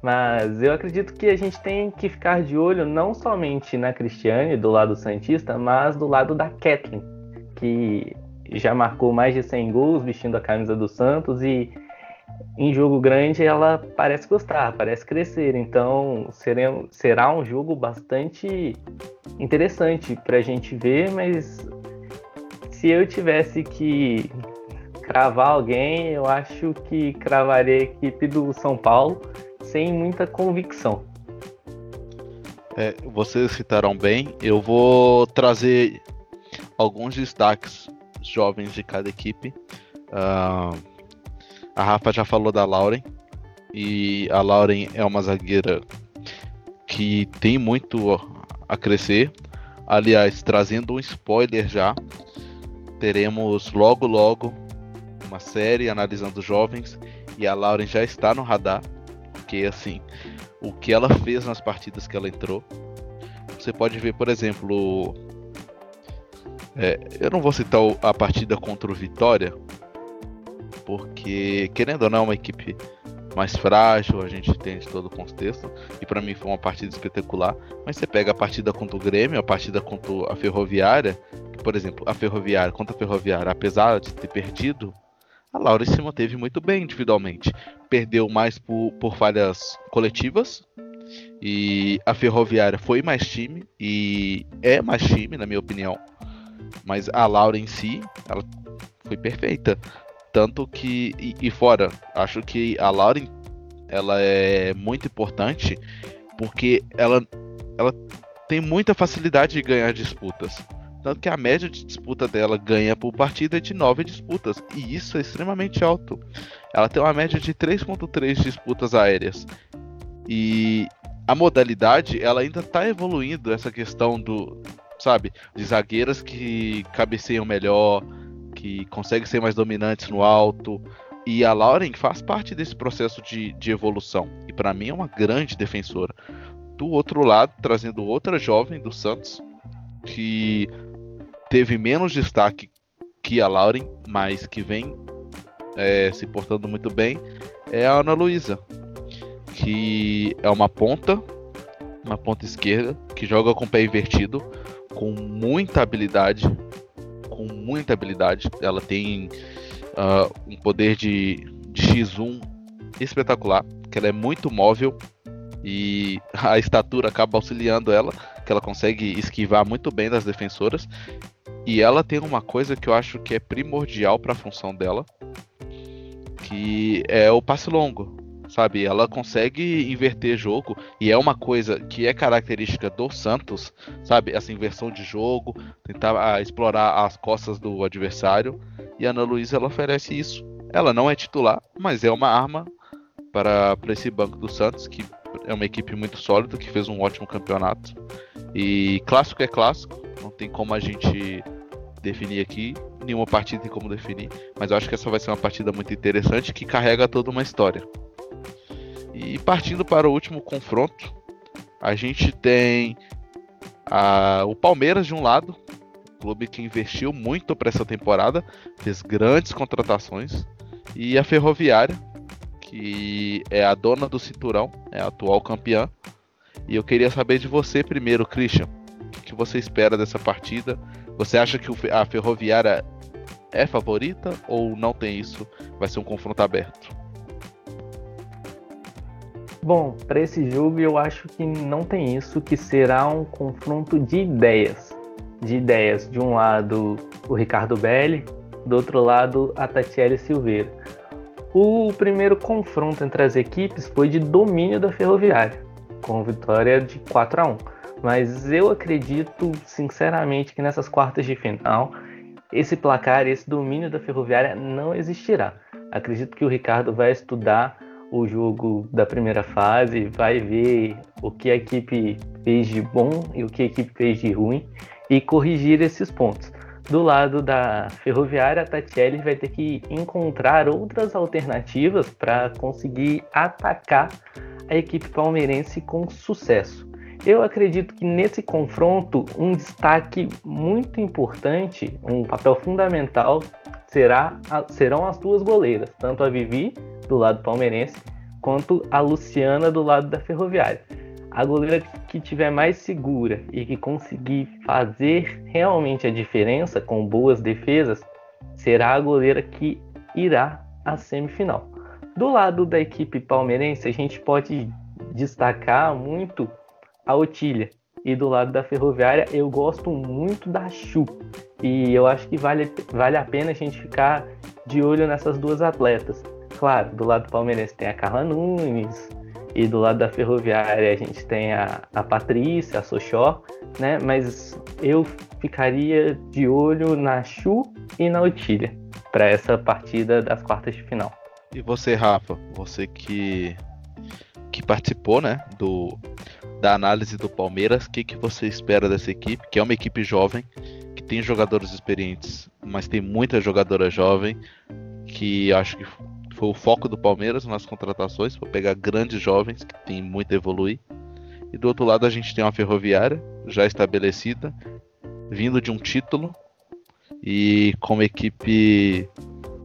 [0.01, 4.55] Mas eu acredito que a gente tem que ficar de olho não somente na Cristiane,
[4.55, 7.03] do lado Santista, mas do lado da Kathleen,
[7.55, 8.15] que
[8.53, 11.71] já marcou mais de 100 gols vestindo a camisa do Santos e
[12.57, 15.55] em jogo grande ela parece gostar, parece crescer.
[15.55, 16.29] Então
[16.91, 18.75] será um jogo bastante
[19.37, 21.67] interessante para a gente ver, mas
[22.71, 24.31] se eu tivesse que
[25.01, 29.21] cravar alguém, eu acho que cravaria a equipe do São Paulo
[29.71, 31.03] sem muita convicção.
[32.75, 36.01] É, vocês citaram bem, eu vou trazer
[36.77, 37.87] alguns destaques
[38.21, 39.53] jovens de cada equipe.
[40.09, 40.77] Uh,
[41.75, 43.03] a Rafa já falou da Lauren,
[43.73, 45.81] e a Lauren é uma zagueira
[46.87, 48.19] que tem muito
[48.67, 49.31] a crescer.
[49.85, 51.93] Aliás, trazendo um spoiler já,
[52.99, 54.53] teremos logo logo
[55.27, 56.97] uma série analisando jovens
[57.37, 58.81] e a Lauren já está no radar
[59.49, 59.99] porque assim,
[60.61, 62.63] o que ela fez nas partidas que ela entrou,
[63.59, 65.15] você pode ver, por exemplo,
[66.75, 69.51] é, eu não vou citar a partida contra o Vitória,
[70.85, 72.77] porque querendo ou não é uma equipe
[73.35, 77.55] mais frágil, a gente entende todo o contexto, e para mim foi uma partida espetacular,
[77.87, 81.19] mas você pega a partida contra o Grêmio, a partida contra a Ferroviária,
[81.63, 84.93] por exemplo, a Ferroviária contra a Ferroviária, apesar de ter perdido,
[85.51, 87.51] a Laura se manteve muito bem individualmente.
[87.89, 90.63] Perdeu mais por, por falhas coletivas.
[91.41, 93.63] E a Ferroviária foi mais time.
[93.79, 95.97] E é mais time, na minha opinião.
[96.85, 98.43] Mas a Laura em si, ela
[99.05, 99.77] foi perfeita.
[100.31, 101.13] Tanto que.
[101.19, 103.21] E, e fora, acho que a Laura
[103.87, 105.75] ela é muito importante
[106.37, 107.27] porque ela,
[107.77, 107.91] ela
[108.47, 110.63] tem muita facilidade de ganhar disputas.
[111.01, 114.61] Tanto que a média de disputa dela ganha por partida é de 9 disputas.
[114.75, 116.19] E isso é extremamente alto.
[116.73, 119.47] Ela tem uma média de 3.3 disputas aéreas.
[120.27, 120.87] E
[121.25, 124.61] a modalidade, ela ainda está evoluindo essa questão do,
[124.99, 128.03] sabe, de zagueiras que cabeceiam melhor,
[128.53, 130.81] que conseguem ser mais dominantes no alto.
[131.25, 134.27] E a Lauren faz parte desse processo de, de evolução.
[134.47, 136.13] E para mim é uma grande defensora.
[136.75, 139.41] Do outro lado, trazendo outra jovem do Santos,
[140.05, 140.67] que
[141.49, 142.69] teve menos destaque
[143.23, 144.95] que a Lauren, mas que vem
[145.75, 147.19] é, se portando muito bem,
[147.71, 148.59] é a Ana Luísa,
[149.55, 151.21] que é uma ponta,
[152.05, 154.43] uma ponta esquerda, que joga com o pé invertido,
[154.93, 156.45] com muita habilidade,
[157.29, 158.49] com muita habilidade.
[158.61, 159.29] Ela tem
[159.93, 161.35] uh, um poder de,
[161.69, 162.41] de X1
[162.99, 164.97] espetacular, que ela é muito móvel
[165.63, 168.11] e a estatura acaba auxiliando ela,
[168.45, 170.87] que ela consegue esquivar muito bem das defensoras.
[171.65, 175.05] E ela tem uma coisa que eu acho que é primordial para a função dela,
[176.43, 178.17] que é o passe longo,
[178.49, 178.85] sabe?
[178.85, 183.71] Ela consegue inverter jogo e é uma coisa que é característica do Santos,
[184.03, 184.31] sabe?
[184.31, 188.59] Essa inversão de jogo, tentar ah, explorar as costas do adversário.
[188.97, 190.43] E a Ana Luísa ela oferece isso.
[190.73, 192.65] Ela não é titular, mas é uma arma
[193.31, 195.05] para, para esse banco do Santos, que
[195.45, 197.93] é uma equipe muito sólida, que fez um ótimo campeonato.
[198.53, 201.43] E clássico é clássico, não tem como a gente
[202.01, 202.73] definir aqui,
[203.05, 205.93] nenhuma partida tem como definir, mas eu acho que essa vai ser uma partida muito
[205.93, 207.83] interessante que carrega toda uma história.
[209.13, 211.13] E partindo para o último confronto,
[211.81, 212.95] a gente tem
[213.85, 215.55] a, o Palmeiras de um lado,
[216.19, 218.43] clube que investiu muito para essa temporada,
[218.77, 220.45] fez grandes contratações,
[220.95, 221.97] e a Ferroviária,
[222.61, 225.89] que é a dona do cinturão, é a atual campeã.
[226.67, 228.67] E eu queria saber de você primeiro, Christian,
[229.17, 230.77] o que você espera dessa partida?
[231.17, 232.83] Você acha que a Ferroviária
[233.51, 235.47] é favorita ou não tem isso?
[235.79, 236.95] Vai ser um confronto aberto?
[239.61, 244.19] Bom, para esse jogo eu acho que não tem isso, que será um confronto de
[244.19, 244.97] ideias.
[245.41, 246.09] De ideias.
[246.09, 246.95] De um lado,
[247.27, 248.23] o Ricardo Belli,
[248.65, 250.71] do outro lado, a Tatiele Silveira.
[251.53, 255.61] O primeiro confronto entre as equipes foi de domínio da Ferroviária,
[256.09, 257.57] com vitória de 4 a 1.
[258.01, 261.91] Mas eu acredito, sinceramente, que nessas quartas de final,
[262.51, 265.53] esse placar, esse domínio da Ferroviária não existirá.
[265.91, 267.77] Acredito que o Ricardo vai estudar
[268.11, 273.43] o jogo da primeira fase, vai ver o que a equipe fez de bom e
[273.43, 274.67] o que a equipe fez de ruim
[275.11, 276.51] e corrigir esses pontos.
[276.89, 284.09] Do lado da Ferroviária, a Tatiele vai ter que encontrar outras alternativas para conseguir atacar
[284.67, 286.89] a equipe palmeirense com sucesso.
[287.23, 293.43] Eu acredito que nesse confronto, um destaque muito importante, um papel fundamental,
[293.87, 296.73] será, serão as duas goleiras, tanto a Vivi,
[297.07, 298.01] do lado palmeirense,
[298.41, 300.81] quanto a Luciana, do lado da Ferroviária.
[301.31, 307.41] A goleira que tiver mais segura e que conseguir fazer realmente a diferença com boas
[307.41, 308.01] defesas
[308.55, 309.81] será a goleira que
[310.15, 311.67] irá à semifinal.
[312.17, 314.69] Do lado da equipe palmeirense, a gente pode
[315.13, 316.49] destacar muito
[317.05, 317.69] a Otília.
[318.03, 321.05] E do lado da Ferroviária, eu gosto muito da Chu.
[321.61, 324.25] E eu acho que vale, vale a pena a gente ficar
[324.65, 326.23] de olho nessas duas atletas.
[326.57, 329.09] Claro, do lado do Palmeirense tem a Carla Nunes,
[329.55, 333.41] e do lado da Ferroviária a gente tem a, a Patrícia, a Sochó,
[333.79, 333.97] né?
[334.03, 335.05] Mas eu
[335.39, 337.63] ficaria de olho na Chu
[337.97, 338.75] e na Otília
[339.11, 341.11] para essa partida das quartas de final.
[341.53, 343.55] E você, Rafa, você que
[344.51, 345.97] que participou, né, do
[346.59, 347.85] da análise do Palmeiras.
[347.85, 349.47] O que, que você espera dessa equipe?
[349.51, 350.43] Que é uma equipe jovem,
[350.95, 354.37] que tem jogadores experientes, mas tem muita jogadora jovem,
[355.07, 355.85] que acho que
[356.39, 360.37] foi o foco do Palmeiras nas contratações, para pegar grandes jovens que tem muito a
[360.37, 360.79] evoluir.
[361.51, 364.53] E do outro lado a gente tem uma ferroviária já estabelecida,
[365.29, 366.33] vindo de um título
[367.21, 369.09] e com uma equipe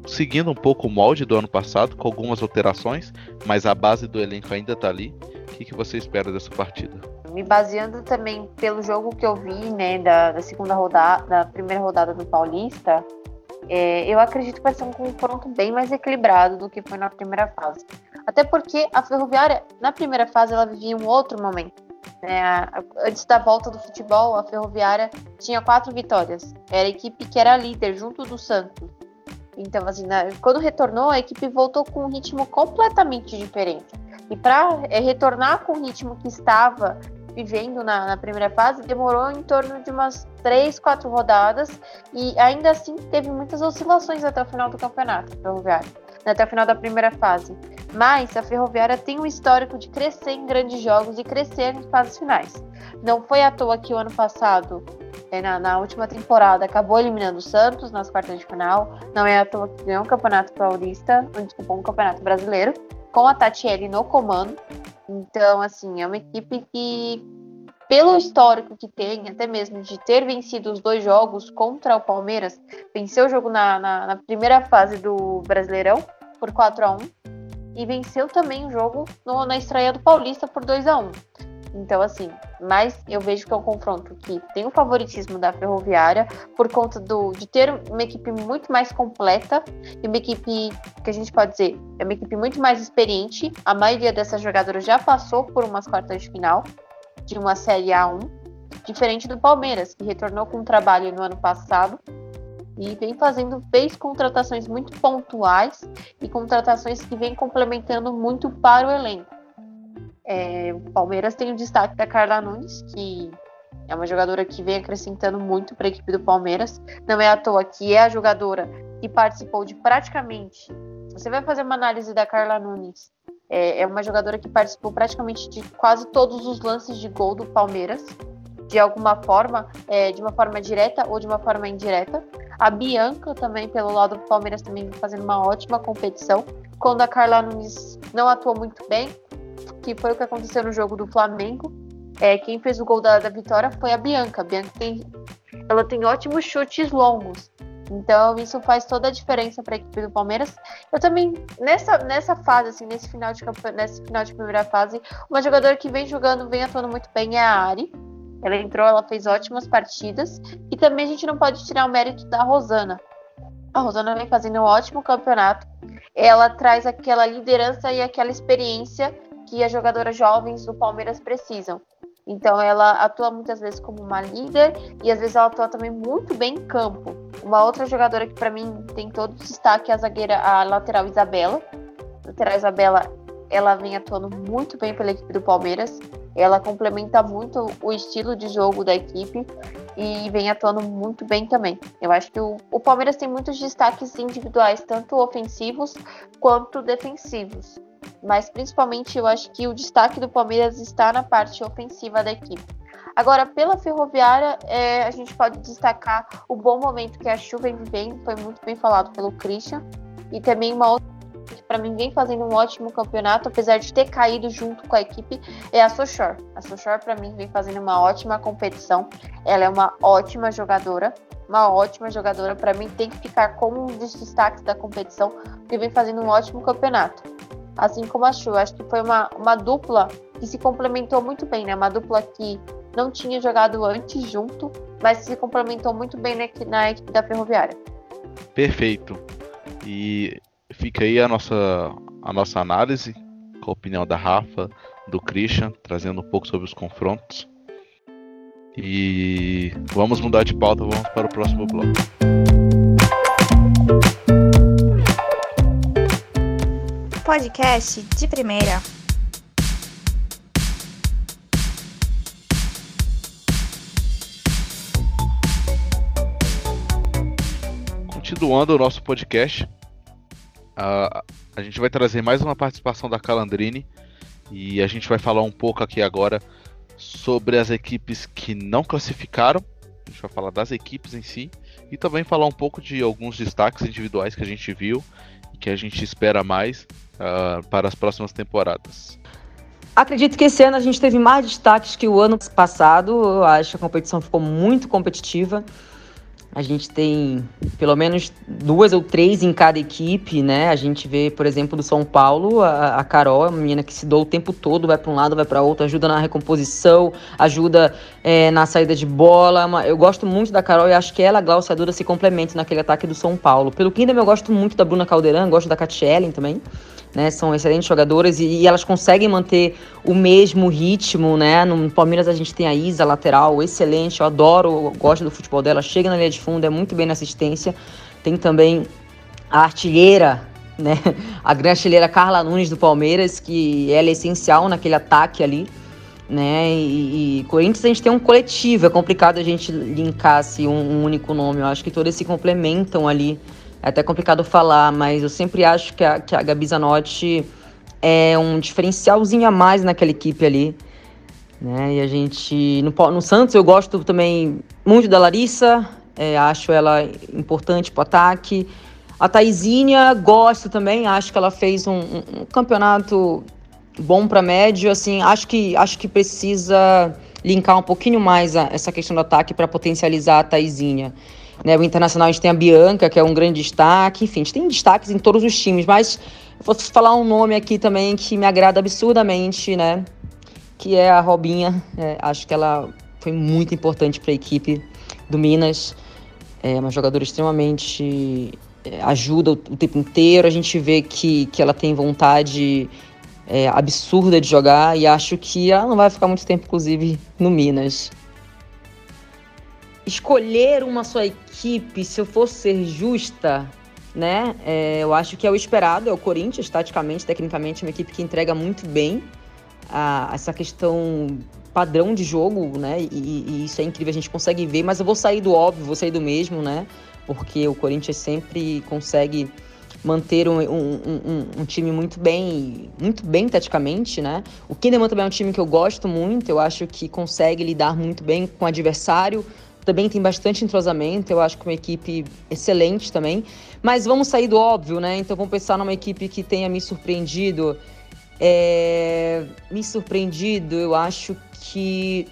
[0.05, 3.13] seguindo um pouco o molde do ano passado, com algumas alterações,
[3.47, 5.15] mas a base do elenco ainda está ali.
[5.49, 7.01] O que, que você espera dessa partida?
[7.33, 11.81] Me baseando também pelo jogo que eu vi, né, da, da segunda rodada, da primeira
[11.81, 13.05] rodada do Paulista,
[13.69, 17.11] é, eu acredito que vai ser um confronto bem mais equilibrado do que foi na
[17.11, 17.85] primeira fase.
[18.27, 21.83] Até porque a Ferroviária, na primeira fase, ela vivia um outro momento.
[22.23, 22.67] Né?
[23.05, 26.55] Antes da volta do futebol, a Ferroviária tinha quatro vitórias.
[26.71, 28.89] Era a equipe que era líder, junto do Santos.
[29.57, 33.87] Então, assim, na, quando retornou, a equipe voltou com um ritmo completamente diferente.
[34.31, 36.99] E para é, retornar com o ritmo que estava
[37.35, 41.69] vivendo na, na, primeira fase, demorou em torno de umas três, quatro rodadas
[42.13, 45.91] e ainda assim teve muitas oscilações até o final do campeonato ferroviário,
[46.25, 47.57] né, até o final da primeira fase.
[47.93, 52.19] Mas a Ferroviária tem um histórico de crescer em grandes jogos e crescer em fases
[52.19, 52.63] finais.
[53.03, 54.85] Não foi à toa que o ano passado
[55.31, 58.99] é, na, na, última temporada acabou eliminando o Santos nas quartas de final.
[59.15, 62.75] Não é à toa que ganhou um campeonato paulista, desculpa, um campeonato brasileiro,
[63.13, 64.57] com a Tatiele no comando.
[65.09, 67.23] Então, assim, é uma equipe que,
[67.89, 72.61] pelo histórico que tem, até mesmo de ter vencido os dois jogos contra o Palmeiras,
[72.95, 76.03] venceu o jogo na, na, na primeira fase do Brasileirão
[76.41, 76.97] por 4 a 1
[77.77, 81.11] e venceu também o jogo no, na estreia do Paulista por 2 a 1
[81.75, 86.27] então, assim, mas eu vejo que é um confronto que tem o favoritismo da Ferroviária
[86.57, 89.63] por conta do, de ter uma equipe muito mais completa
[90.01, 90.71] e uma equipe
[91.03, 93.51] que a gente pode dizer é uma equipe muito mais experiente.
[93.65, 96.63] A maioria dessas jogadoras já passou por umas quartas de final
[97.25, 98.21] de uma Série A1,
[98.87, 101.99] diferente do Palmeiras, que retornou com um trabalho no ano passado
[102.79, 105.89] e vem fazendo fez contratações muito pontuais
[106.21, 109.44] e contratações que vem complementando muito para o elenco.
[110.27, 113.31] É, o Palmeiras tem o destaque da Carla Nunes, que
[113.89, 116.81] é uma jogadora que vem acrescentando muito para a equipe do Palmeiras.
[117.07, 118.69] Não é à toa que é a jogadora
[119.01, 120.73] que participou de praticamente.
[121.13, 123.13] Você vai fazer uma análise da Carla Nunes.
[123.49, 127.45] É, é uma jogadora que participou praticamente de quase todos os lances de gol do
[127.47, 128.05] Palmeiras,
[128.67, 132.25] de alguma forma, é, de uma forma direta ou de uma forma indireta.
[132.59, 136.45] A Bianca também, pelo lado do Palmeiras, também fazendo uma ótima competição.
[136.79, 139.15] Quando a Carla Nunes não atuou muito bem,
[139.83, 141.73] que foi o que aconteceu no jogo do Flamengo.
[142.21, 144.43] É, quem fez o gol da, da vitória foi a Bianca.
[144.43, 145.03] A Bianca tem,
[145.69, 147.51] ela tem ótimos chutes longos.
[147.91, 150.57] Então isso faz toda a diferença para a equipe do Palmeiras.
[150.93, 153.45] Eu também nessa, nessa fase assim, nesse final de
[153.75, 157.41] nesse final de primeira fase, uma jogadora que vem jogando, vem atuando muito bem é
[157.41, 157.93] a Ari.
[158.43, 160.41] Ela entrou, ela fez ótimas partidas
[160.71, 163.01] e também a gente não pode tirar o mérito da Rosana.
[163.73, 165.67] A Rosana vem fazendo um ótimo campeonato.
[166.15, 169.15] Ela traz aquela liderança e aquela experiência
[169.55, 171.81] que as jogadoras jovens do Palmeiras precisam.
[172.27, 174.73] Então ela atua muitas vezes como uma líder
[175.05, 177.15] e às vezes ela atua também muito bem em campo.
[177.41, 181.63] Uma outra jogadora que para mim tem todo destaque é a zagueira, a lateral Isabela.
[182.25, 183.03] A lateral Isabela,
[183.49, 186.01] ela vem atuando muito bem pela equipe do Palmeiras.
[186.35, 189.47] Ela complementa muito o estilo de jogo da equipe
[189.97, 191.79] e vem atuando muito bem também.
[192.03, 195.95] Eu acho que o, o Palmeiras tem muitos destaques individuais, tanto ofensivos
[196.41, 197.79] quanto defensivos
[198.23, 202.65] mas principalmente eu acho que o destaque do Palmeiras está na parte ofensiva da equipe.
[203.17, 207.77] Agora, pela Ferroviária, é, a gente pode destacar o bom momento que a Chu vem
[208.25, 209.83] foi muito bem falado pelo Christian,
[210.33, 211.15] e também uma outra
[211.47, 215.01] que para mim vem fazendo um ótimo campeonato, apesar de ter caído junto com a
[215.01, 215.41] equipe,
[215.71, 216.37] é a Sochor.
[216.57, 219.09] A Sochor para mim vem fazendo uma ótima competição.
[219.45, 221.15] Ela é uma ótima jogadora,
[221.49, 222.57] uma ótima jogadora.
[222.57, 226.29] Para mim tem que ficar como um dos destaques da competição, porque vem fazendo um
[226.29, 227.34] ótimo campeonato
[227.77, 228.55] assim como a Chu.
[228.55, 230.09] Acho que foi uma, uma dupla
[230.39, 231.75] que se complementou muito bem, né?
[231.75, 232.59] Uma dupla que
[232.97, 234.71] não tinha jogado antes junto,
[235.03, 237.77] mas se complementou muito bem na, na equipe da Ferroviária.
[238.55, 239.19] Perfeito.
[239.87, 240.41] E
[240.73, 241.55] fica aí a nossa,
[242.23, 243.15] a nossa análise,
[243.63, 244.69] com a opinião da Rafa,
[245.09, 247.49] do Christian, trazendo um pouco sobre os confrontos.
[248.77, 251.93] E vamos mudar de pauta, vamos para o próximo bloco.
[257.25, 258.83] Podcast de primeira.
[268.13, 269.67] Continuando o nosso podcast,
[270.77, 271.25] a,
[271.57, 273.87] a gente vai trazer mais uma participação da Calandrini
[274.51, 276.43] e a gente vai falar um pouco aqui agora
[276.95, 279.65] sobre as equipes que não classificaram.
[280.07, 281.51] A gente vai falar das equipes em si
[281.91, 285.03] e também falar um pouco de alguns destaques individuais que a gente viu
[285.65, 289.19] que a gente espera mais uh, para as próximas temporadas?
[289.97, 293.13] Acredito que esse ano a gente teve mais destaques que o ano passado.
[293.13, 295.65] Eu acho que a competição ficou muito competitiva.
[296.55, 297.43] A gente tem
[297.79, 300.69] pelo menos duas ou três em cada equipe, né?
[300.69, 304.07] A gente vê, por exemplo, do São Paulo, a, a Carol, a menina que se
[304.07, 307.93] doa o tempo todo, vai para um lado, vai para outro, ajuda na recomposição, ajuda
[308.23, 309.67] é, na saída de bola.
[309.85, 312.81] Eu gosto muito da Carol e acho que ela, a Glaucia Duda se complementam naquele
[312.81, 313.73] ataque do São Paulo.
[313.73, 316.63] Pelo Kingdom, eu gosto muito da Bruna Caldeirão, gosto da Cat Ellen também
[317.15, 317.31] né?
[317.31, 321.65] São excelentes jogadoras e, e, elas conseguem manter o mesmo ritmo, né?
[321.65, 325.63] No Palmeiras a gente tem a Isa, lateral, excelente, eu adoro, eu gosto do futebol
[325.63, 327.75] dela, chega na linha de fundo, é muito bem na assistência.
[328.23, 328.85] Tem também
[329.51, 330.43] a artilheira,
[330.77, 330.99] né?
[331.45, 335.69] A grande artilheira Carla Nunes do Palmeiras, que ela é essencial naquele ataque ali.
[336.29, 336.71] Né?
[336.71, 340.73] E, e Corinthians a gente tem um coletivo, é complicado a gente linkar assim, um,
[340.73, 341.61] um único nome.
[341.61, 343.39] Eu acho que todos se complementam ali
[343.85, 347.45] é até complicado falar, mas eu sempre acho que a, que a Gabi Zanotti
[348.01, 350.75] é um diferencialzinho a mais naquela equipe ali.
[351.61, 351.97] Né?
[351.97, 352.83] E a gente.
[352.83, 357.03] No, no Santos eu gosto também muito da Larissa, é, acho ela
[357.35, 358.67] importante para o ataque.
[359.21, 363.45] A Taizinha gosto também, acho que ela fez um, um, um campeonato
[363.99, 367.15] bom para médio, assim, acho que acho que precisa
[367.45, 371.13] linkar um pouquinho mais a, essa questão do ataque para potencializar a Taizinha.
[371.65, 374.45] Né, o Internacional a gente tem a Bianca, que é um grande destaque, enfim, a
[374.45, 376.21] gente tem destaques em todos os times, mas
[376.61, 380.05] vou falar um nome aqui também que me agrada absurdamente, né?
[380.77, 381.83] Que é a Robinha.
[381.97, 384.83] É, acho que ela foi muito importante para a equipe
[385.31, 385.97] do Minas.
[386.63, 388.53] É uma jogadora extremamente
[388.85, 390.47] é, ajuda o, tempo inteiro.
[390.47, 392.91] A gente vê que, que ela tem vontade
[393.47, 397.51] é, absurda de jogar e acho que ela não vai ficar muito tempo, inclusive, no
[397.51, 398.11] Minas.
[400.07, 403.69] Escolher uma só equipe, se eu for ser justa,
[404.15, 404.55] né?
[404.65, 408.13] É, eu acho que é o esperado, é o Corinthians, taticamente, tecnicamente, é uma equipe
[408.13, 409.23] que entrega muito bem
[409.89, 411.27] a, essa questão
[411.73, 413.01] padrão de jogo, né?
[413.01, 415.85] E, e, isso é incrível, a gente consegue ver, mas eu vou sair do óbvio,
[415.85, 416.87] vou sair do mesmo, né?
[417.27, 419.51] Porque o Corinthians sempre consegue
[420.05, 424.45] manter um, um, um, um, time muito bem, muito bem taticamente, né?
[424.69, 427.97] O Kinderman também é um time que eu gosto muito, eu acho que consegue lidar
[427.97, 429.45] muito bem com o adversário,
[429.85, 433.45] também tem bastante entrosamento, eu acho que uma equipe excelente também.
[433.83, 435.19] Mas vamos sair do óbvio, né?
[435.19, 437.77] Então vamos pensar numa equipe que tenha me surpreendido.
[438.41, 439.45] É...
[439.71, 442.27] Me surpreendido, eu acho que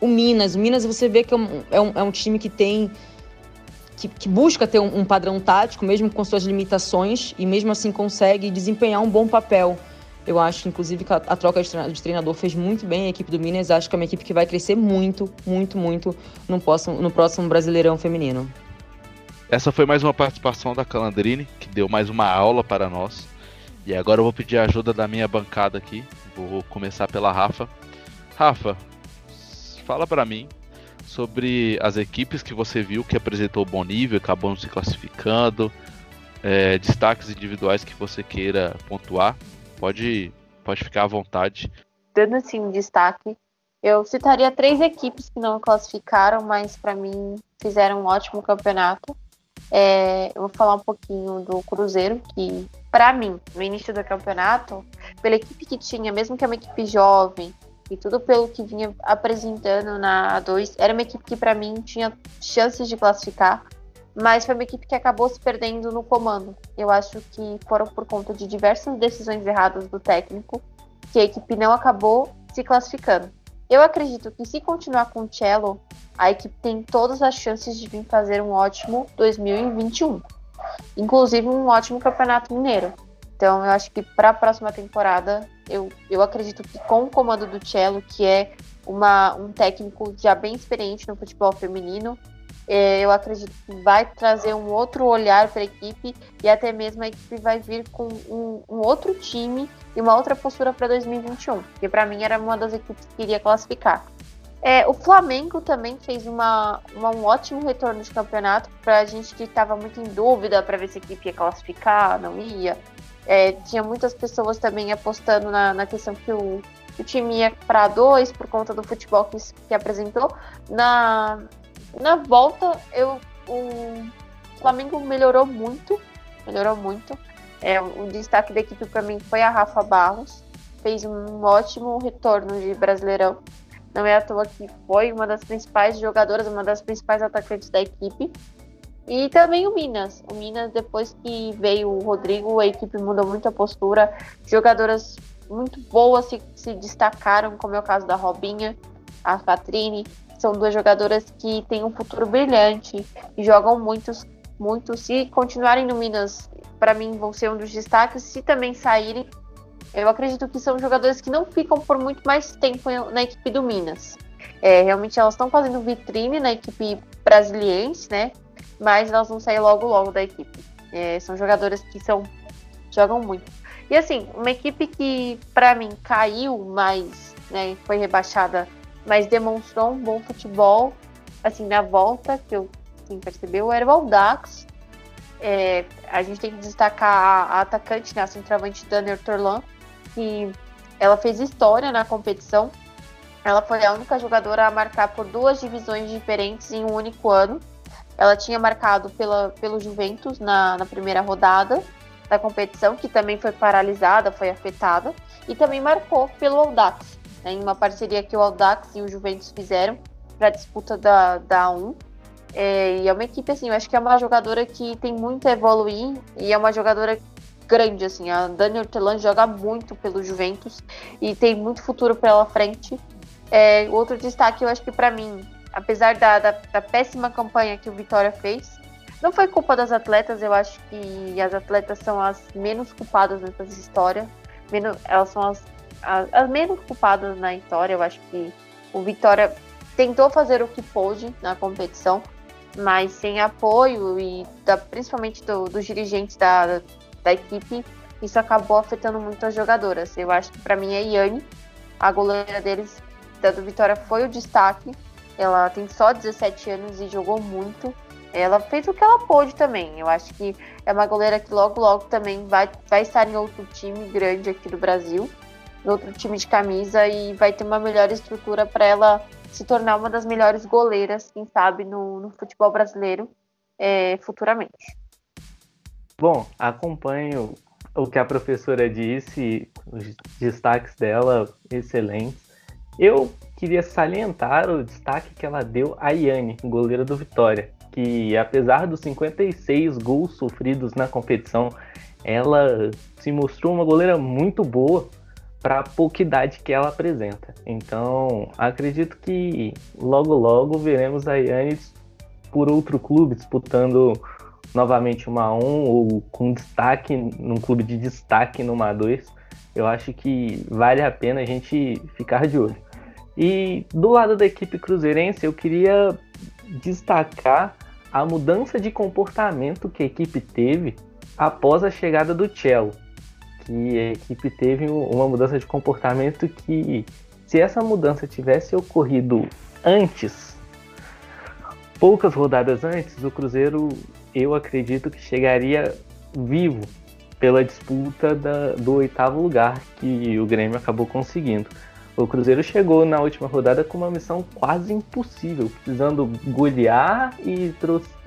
[0.00, 2.48] o Minas, o Minas você vê que é um, é um, é um time que
[2.48, 2.90] tem
[3.96, 7.92] que, que busca ter um, um, padrão tático, mesmo com suas limitações, e mesmo assim
[7.92, 9.78] consegue desempenhar um bom papel.
[10.26, 13.70] Eu acho, inclusive, que a, troca de treinador fez muito bem a equipe do Minas.
[13.70, 16.16] Acho que é uma equipe que vai crescer muito, muito, muito
[16.48, 18.48] no próximo, no próximo Brasileirão Feminino.
[19.50, 23.26] Essa foi mais uma participação da Calandrini, que deu mais uma aula para nós.
[23.84, 26.04] E agora eu vou pedir a ajuda da minha bancada aqui.
[26.36, 27.68] Vou começar pela Rafa.
[28.36, 28.76] Rafa,
[29.84, 30.48] fala para mim
[31.04, 35.70] sobre as equipes que você viu que apresentou bom nível, acabou se classificando,
[36.42, 39.36] é, destaques individuais que você queira pontuar.
[39.82, 41.68] Pode, pode ficar à vontade.
[42.14, 43.36] Dando assim um destaque,
[43.82, 49.16] eu citaria três equipes que não classificaram, mas para mim fizeram um ótimo campeonato.
[49.72, 54.86] É, eu vou falar um pouquinho do Cruzeiro, que para mim, no início do campeonato,
[55.20, 57.52] pela equipe que tinha, mesmo que é uma equipe jovem,
[57.90, 62.16] e tudo pelo que vinha apresentando na A2, era uma equipe que para mim tinha
[62.40, 63.64] chances de classificar,
[64.14, 66.56] mas foi uma equipe que acabou se perdendo no comando.
[66.76, 70.60] Eu acho que foram por conta de diversas decisões erradas do técnico
[71.12, 73.30] que a equipe não acabou se classificando.
[73.68, 75.80] Eu acredito que se continuar com o Cello,
[76.18, 80.20] a equipe tem todas as chances de vir fazer um ótimo 2021.
[80.96, 82.92] Inclusive um ótimo campeonato mineiro.
[83.34, 87.46] Então eu acho que para a próxima temporada, eu, eu acredito que com o comando
[87.46, 88.52] do Cello, que é
[88.86, 92.18] uma, um técnico já bem experiente no futebol feminino,
[92.68, 97.08] eu acredito que vai trazer um outro olhar para a equipe e até mesmo a
[97.08, 101.88] equipe vai vir com um, um outro time e uma outra postura para 2021, que
[101.88, 104.04] para mim era uma das equipes que iria classificar.
[104.64, 109.34] É, o Flamengo também fez uma, uma, um ótimo retorno de campeonato para a gente
[109.34, 112.78] que estava muito em dúvida para ver se a equipe ia classificar, não ia.
[113.26, 116.62] É, tinha muitas pessoas também apostando na, na questão que o,
[116.96, 119.36] o time ia para dois por conta do futebol que,
[119.66, 120.32] que apresentou.
[120.70, 121.40] Na,
[122.00, 124.10] na volta, eu, o
[124.58, 126.00] Flamengo melhorou muito,
[126.46, 127.18] melhorou muito.
[127.60, 130.42] É, o destaque da equipe para mim foi a Rafa Barros,
[130.82, 133.38] fez um ótimo retorno de Brasileirão.
[133.94, 137.80] Não é à toa que foi uma das principais jogadoras, uma das principais atacantes da
[137.80, 138.32] equipe.
[139.06, 140.22] E também o Minas.
[140.30, 144.16] O Minas, depois que veio o Rodrigo, a equipe mudou muito a postura.
[144.46, 145.16] Jogadoras
[145.48, 148.76] muito boas se, se destacaram, como é o caso da Robinha,
[149.22, 150.06] a Catrine,
[150.42, 154.26] são duas jogadoras que têm um futuro brilhante e jogam muitos,
[154.58, 154.96] muito.
[154.96, 158.24] Se continuarem no Minas, para mim vão ser um dos destaques.
[158.24, 159.24] Se também saírem,
[159.94, 163.62] eu acredito que são jogadores que não ficam por muito mais tempo na equipe do
[163.62, 164.18] Minas.
[164.60, 168.32] É, realmente elas estão fazendo vitrine na equipe brasiliense, né?
[168.80, 170.58] Mas elas vão sair logo logo da equipe.
[170.92, 172.24] É, são jogadoras que são
[172.90, 173.50] jogam muito.
[173.88, 178.66] E assim, uma equipe que para mim caiu, mas né, foi rebaixada
[179.06, 180.92] mas demonstrou um bom futebol,
[181.42, 182.68] assim, na volta, que eu
[183.06, 184.66] quem percebeu era o Aldax.
[185.40, 189.60] É, a gente tem que destacar a, a atacante, né, a centroavante Daniel Torlan,
[190.14, 190.52] que
[191.00, 192.70] ela fez história na competição.
[193.44, 197.58] Ela foi a única jogadora a marcar por duas divisões diferentes em um único ano.
[198.16, 201.82] Ela tinha marcado pela, pelo Juventus na, na primeira rodada
[202.28, 205.12] da competição, que também foi paralisada, foi afetada,
[205.48, 207.18] e também marcou pelo Audax.
[207.44, 209.98] Né, em uma parceria que o Audax e o Juventus fizeram
[210.38, 211.94] para a disputa da, da A1.
[212.54, 215.48] É, e é uma equipe, assim, eu acho que é uma jogadora que tem muito
[215.48, 217.18] a evoluir e é uma jogadora
[217.66, 218.30] grande, assim.
[218.30, 220.82] A Dani Hortelã joga muito pelo Juventus
[221.20, 222.98] e tem muito futuro pela frente.
[223.50, 227.88] É, outro destaque, eu acho que para mim, apesar da, da, da, péssima campanha que
[227.88, 228.78] o Vitória fez,
[229.22, 233.64] não foi culpa das atletas, eu acho que as atletas são as menos culpadas nessa
[233.64, 234.28] história.
[234.70, 235.62] Menos, elas são as,
[236.02, 237.94] as, as menos culpadas na história.
[237.94, 238.52] Eu acho que
[238.92, 239.54] o Vitória
[239.96, 242.22] tentou fazer o que pôde na competição,
[242.76, 246.80] mas sem apoio e da, principalmente do, dos dirigentes da,
[247.22, 247.84] da equipe,
[248.22, 250.16] isso acabou afetando muito as jogadoras.
[250.16, 251.44] Eu acho que para mim a Yane,
[251.98, 253.02] a goleira deles,
[253.40, 254.92] da do Vitória, foi o destaque.
[255.36, 257.92] Ela tem só 17 anos e jogou muito.
[258.32, 259.98] Ela fez o que ela pôde também.
[259.98, 263.66] Eu acho que é uma goleira que logo, logo também vai, vai estar em outro
[263.74, 265.28] time grande aqui do Brasil,
[265.84, 269.96] em outro time de camisa, e vai ter uma melhor estrutura para ela se tornar
[269.96, 273.28] uma das melhores goleiras, quem sabe, no, no futebol brasileiro
[273.78, 274.96] é, futuramente.
[276.18, 277.54] Bom, acompanho
[277.94, 282.50] o que a professora disse, os destaques dela excelentes.
[282.98, 288.86] Eu queria salientar o destaque que ela deu a Yane, goleira do Vitória, que apesar
[288.86, 291.70] dos 56 gols sofridos na competição,
[292.24, 295.08] ela se mostrou uma goleira muito boa
[295.62, 297.54] para a pouca idade que ela apresenta.
[297.64, 301.94] Então, acredito que logo logo veremos a Yannis
[302.50, 304.12] por outro clube disputando
[304.74, 309.24] novamente uma 1 ou com destaque num clube de destaque numa 2.
[309.74, 312.76] Eu acho que vale a pena a gente ficar de olho.
[313.36, 316.18] E do lado da equipe cruzeirense, eu queria
[316.82, 317.74] destacar
[318.12, 320.96] a mudança de comportamento que a equipe teve
[321.38, 323.00] após a chegada do Chelsea
[323.64, 327.04] que a equipe teve uma mudança de comportamento que,
[327.46, 329.48] se essa mudança tivesse ocorrido
[329.84, 330.56] antes,
[331.98, 333.88] poucas rodadas antes, o Cruzeiro,
[334.34, 335.94] eu acredito que chegaria
[336.36, 336.80] vivo
[337.38, 341.68] pela disputa da, do oitavo lugar que o Grêmio acabou conseguindo.
[342.16, 347.74] O Cruzeiro chegou na última rodada com uma missão quase impossível, precisando golear e,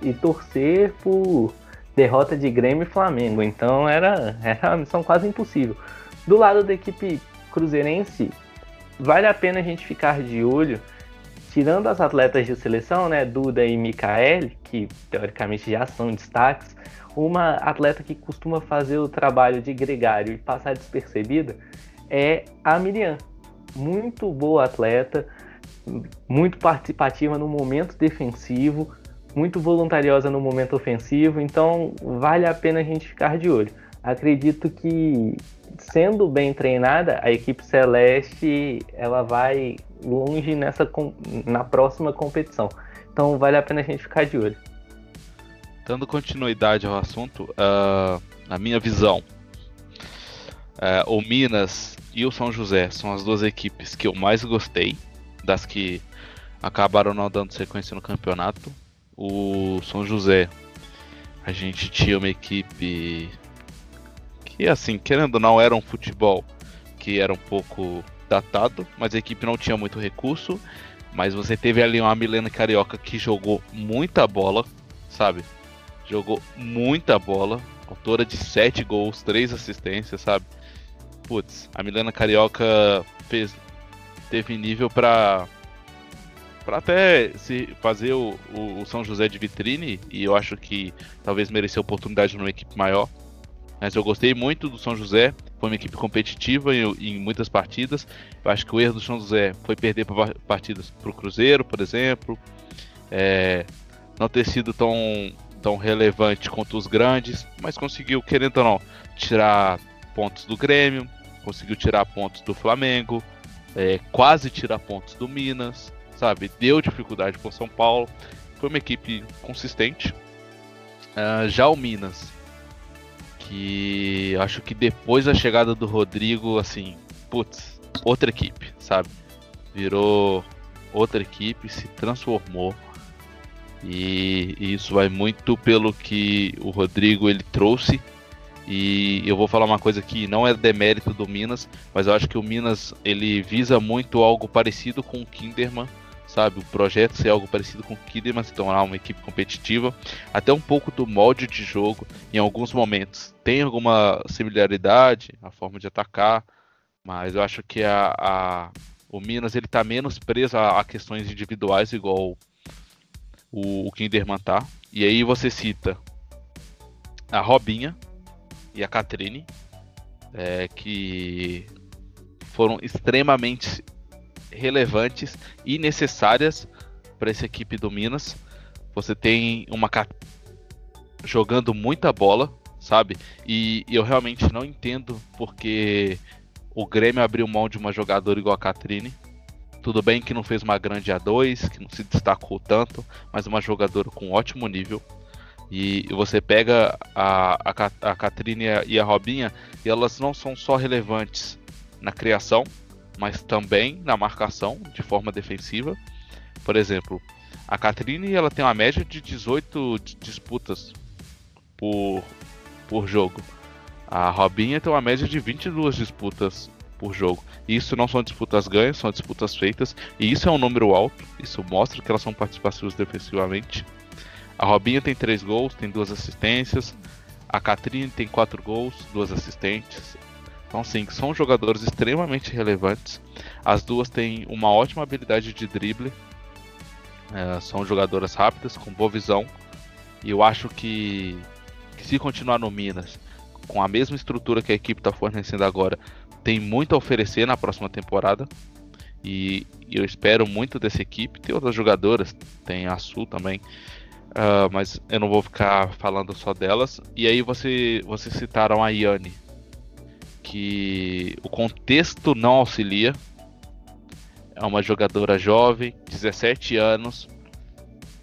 [0.01, 1.53] e torcer por
[1.95, 3.41] derrota de Grêmio e Flamengo.
[3.41, 5.75] Então era, era uma missão quase impossível.
[6.27, 7.21] Do lado da equipe
[7.51, 8.31] cruzeirense,
[8.99, 10.79] vale a pena a gente ficar de olho,
[11.51, 16.75] tirando as atletas de seleção, né, Duda e Mikael, que teoricamente já são destaques,
[17.15, 21.55] uma atleta que costuma fazer o trabalho de gregário e passar despercebida
[22.09, 23.17] é a Miriam.
[23.73, 25.27] Muito boa atleta,
[26.27, 28.93] muito participativa no momento defensivo,
[29.35, 33.71] muito voluntariosa no momento ofensivo, então vale a pena a gente ficar de olho.
[34.01, 35.35] Acredito que
[35.77, 40.89] sendo bem treinada, a equipe celeste ela vai longe nessa
[41.45, 42.69] na próxima competição.
[43.11, 44.57] Então vale a pena a gente ficar de olho.
[45.85, 49.21] Dando continuidade ao assunto, uh, na minha visão,
[50.77, 54.97] uh, o Minas e o São José são as duas equipes que eu mais gostei,
[55.43, 56.01] das que
[56.61, 58.71] acabaram não dando sequência no campeonato
[59.17, 60.49] o São José,
[61.45, 63.29] a gente tinha uma equipe
[64.43, 66.43] que, assim, querendo ou não, era um futebol
[66.97, 70.59] que era um pouco datado, mas a equipe não tinha muito recurso.
[71.13, 74.65] Mas você teve ali uma Milena Carioca que jogou muita bola,
[75.09, 75.45] sabe?
[76.05, 80.45] Jogou muita bola, autora de 7 gols, 3 assistências, sabe?
[81.23, 83.55] Putz, a Milena Carioca fez,
[84.29, 85.47] teve nível para
[86.65, 90.91] para até se fazer o, o, São José de vitrine, e eu acho que
[91.23, 93.07] talvez mereceu oportunidade numa equipe maior.
[93.79, 98.07] Mas eu gostei muito do São José, foi uma equipe competitiva em, em muitas partidas.
[98.43, 100.07] Eu acho que o erro do São José foi perder
[100.47, 102.37] partidas para o Cruzeiro, por exemplo,
[103.11, 103.65] é,
[104.19, 104.95] não ter sido tão,
[105.61, 108.81] tão relevante quanto os grandes, mas conseguiu, querendo ou não,
[109.15, 109.79] tirar
[110.15, 111.07] pontos do Grêmio,
[111.43, 113.21] conseguiu tirar pontos do Flamengo,
[113.75, 116.51] é, quase tirar pontos do Minas sabe?
[116.59, 118.07] Deu dificuldade com São Paulo.
[118.59, 120.13] Foi uma equipe consistente.
[121.11, 122.31] Uh, já o Minas,
[123.39, 126.97] que acho que depois da chegada do Rodrigo, assim,
[127.29, 129.09] putz, outra equipe, sabe?
[129.73, 130.43] Virou
[130.93, 132.75] outra equipe, se transformou.
[133.83, 138.01] E, e isso vai muito pelo que o Rodrigo ele trouxe
[138.67, 142.27] e eu vou falar uma coisa que não é demérito do Minas, mas eu acho
[142.27, 145.87] que o Minas ele visa muito algo parecido com o Kinderman
[146.35, 146.59] sabe?
[146.59, 149.95] O projeto ser algo parecido com o Kidman, se tornar uma equipe competitiva,
[150.33, 153.33] até um pouco do molde de jogo em alguns momentos.
[153.41, 156.43] Tem alguma similaridade, a forma de atacar,
[157.01, 158.71] mas eu acho que a, a,
[159.09, 162.37] O Minas ele tá menos preso a, a questões individuais, igual
[163.49, 164.61] o, o Kinderman tá.
[164.91, 165.97] E aí você cita
[167.31, 167.95] a Robinha
[168.73, 169.45] e a Catrine,
[170.33, 171.65] é, que
[172.51, 173.81] foram extremamente
[174.55, 176.67] relevantes e necessárias
[177.19, 178.35] para essa equipe do Minas.
[178.93, 179.89] Você tem uma
[181.23, 183.17] jogando muita bola, sabe?
[183.45, 186.17] E, eu realmente não entendo porque
[186.73, 189.13] o Grêmio abriu mão de uma jogadora igual a Catrine.
[189.81, 193.61] Tudo bem que não fez uma grande A2, que não se destacou tanto, mas uma
[193.61, 195.01] jogadora com ótimo nível.
[195.69, 199.51] E você pega a, a, a e a Robinha,
[199.83, 201.59] e elas não são só relevantes
[202.01, 202.63] na criação,
[203.17, 205.95] mas também na marcação de forma defensiva.
[206.63, 207.21] Por exemplo,
[207.67, 210.93] a Catrine ela tem uma média de 18 disputas
[211.77, 212.23] por,
[212.87, 213.41] por jogo.
[214.07, 217.43] A Robinha tem uma média de 22 disputas por jogo.
[217.67, 219.95] Isso não são disputas ganhas, são disputas feitas.
[220.19, 221.23] E isso é um número alto.
[221.39, 223.85] Isso mostra que elas são participativas defensivamente.
[224.57, 226.95] A Robinha tem 3 gols, tem 2 assistências.
[227.49, 230.17] A Catrine tem 4 gols, 2 assistentes.
[230.75, 233.21] Então, sim, são jogadores extremamente relevantes.
[233.63, 236.11] As duas têm uma ótima habilidade de drible.
[237.33, 239.45] É, são jogadoras rápidas, com boa visão.
[240.21, 241.39] E eu acho que,
[241.95, 243.17] que se continuar no Minas,
[243.69, 245.97] com a mesma estrutura que a equipe está fornecendo agora,
[246.43, 248.45] tem muito a oferecer na próxima temporada.
[249.23, 251.39] E, eu espero muito dessa equipe.
[251.39, 253.61] Tem outras jogadoras, tem a Sul também.
[254.31, 256.99] Uh, mas eu não vou ficar falando só delas.
[257.15, 259.44] E aí você, vocês citaram a Yane
[260.45, 263.13] que o contexto não auxilia.
[264.55, 267.27] É uma jogadora jovem, 17 anos,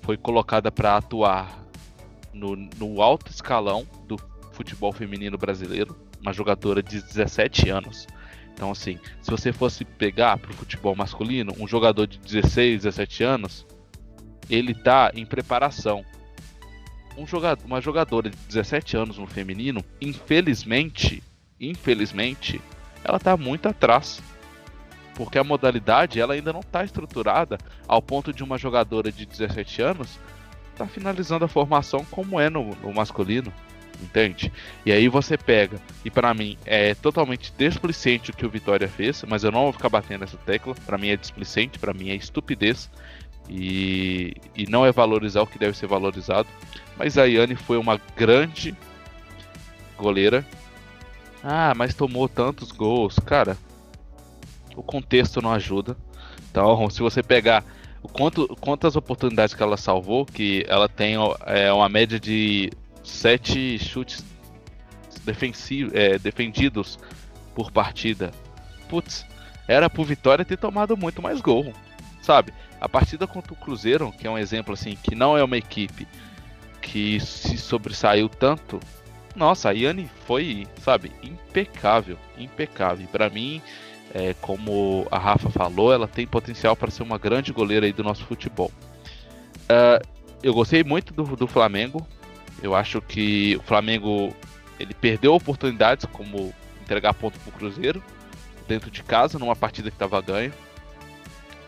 [0.02, 1.66] foi colocada para atuar
[2.32, 4.16] no, no alto escalão do
[4.52, 8.06] futebol feminino brasileiro, uma jogadora de 17 anos.
[8.54, 13.24] Então, assim, se você fosse pegar para o futebol masculino, um jogador de 16, 17
[13.24, 13.66] anos,
[14.48, 16.04] ele está em preparação.
[17.18, 21.22] Um jogador, uma jogadora de 17 anos no feminino, infelizmente,
[21.70, 22.60] infelizmente,
[23.04, 24.20] ela está muito atrás.
[25.14, 29.82] Porque a modalidade ela ainda não está estruturada ao ponto de uma jogadora de 17
[29.82, 30.18] anos
[30.72, 33.52] estar tá finalizando a formação como é no, no masculino
[34.02, 34.52] entende?
[34.84, 39.24] E aí você pega, e para mim é totalmente displicente o que o Vitória fez,
[39.28, 42.14] mas eu não vou ficar batendo nessa tecla, para mim é displicente, para mim é
[42.14, 42.90] estupidez,
[43.48, 46.48] e, e não é valorizar o que deve ser valorizado.
[46.96, 48.74] Mas a Yane foi uma grande
[49.96, 50.44] goleira
[51.42, 53.16] ah, mas tomou tantos gols.
[53.18, 53.56] Cara,
[54.76, 55.96] o contexto não ajuda.
[56.50, 57.64] Então, se você pegar
[58.02, 61.14] o quanto, quantas oportunidades que ela salvou, que ela tem
[61.46, 62.70] é, uma média de
[63.02, 64.24] sete chutes
[65.24, 66.98] defensivos, é, defendidos
[67.54, 68.32] por partida.
[68.88, 69.26] Putz,
[69.66, 71.72] era pro Vitória ter tomado muito mais gol,
[72.20, 72.52] sabe?
[72.80, 76.06] A partida contra o Cruzeiro, que é um exemplo assim, que não é uma equipe
[76.80, 78.80] que se sobressaiu tanto,
[79.34, 83.06] nossa, a Yane foi, sabe, impecável, impecável.
[83.10, 83.62] Para mim,
[84.14, 88.04] é, como a Rafa falou, ela tem potencial para ser uma grande goleira aí do
[88.04, 88.70] nosso futebol.
[89.62, 90.06] Uh,
[90.42, 92.06] eu gostei muito do, do Flamengo.
[92.62, 94.34] Eu acho que o Flamengo
[94.78, 96.52] ele perdeu oportunidades como
[96.82, 98.02] entregar ponto para o Cruzeiro
[98.66, 100.52] dentro de casa numa partida que estava ganha.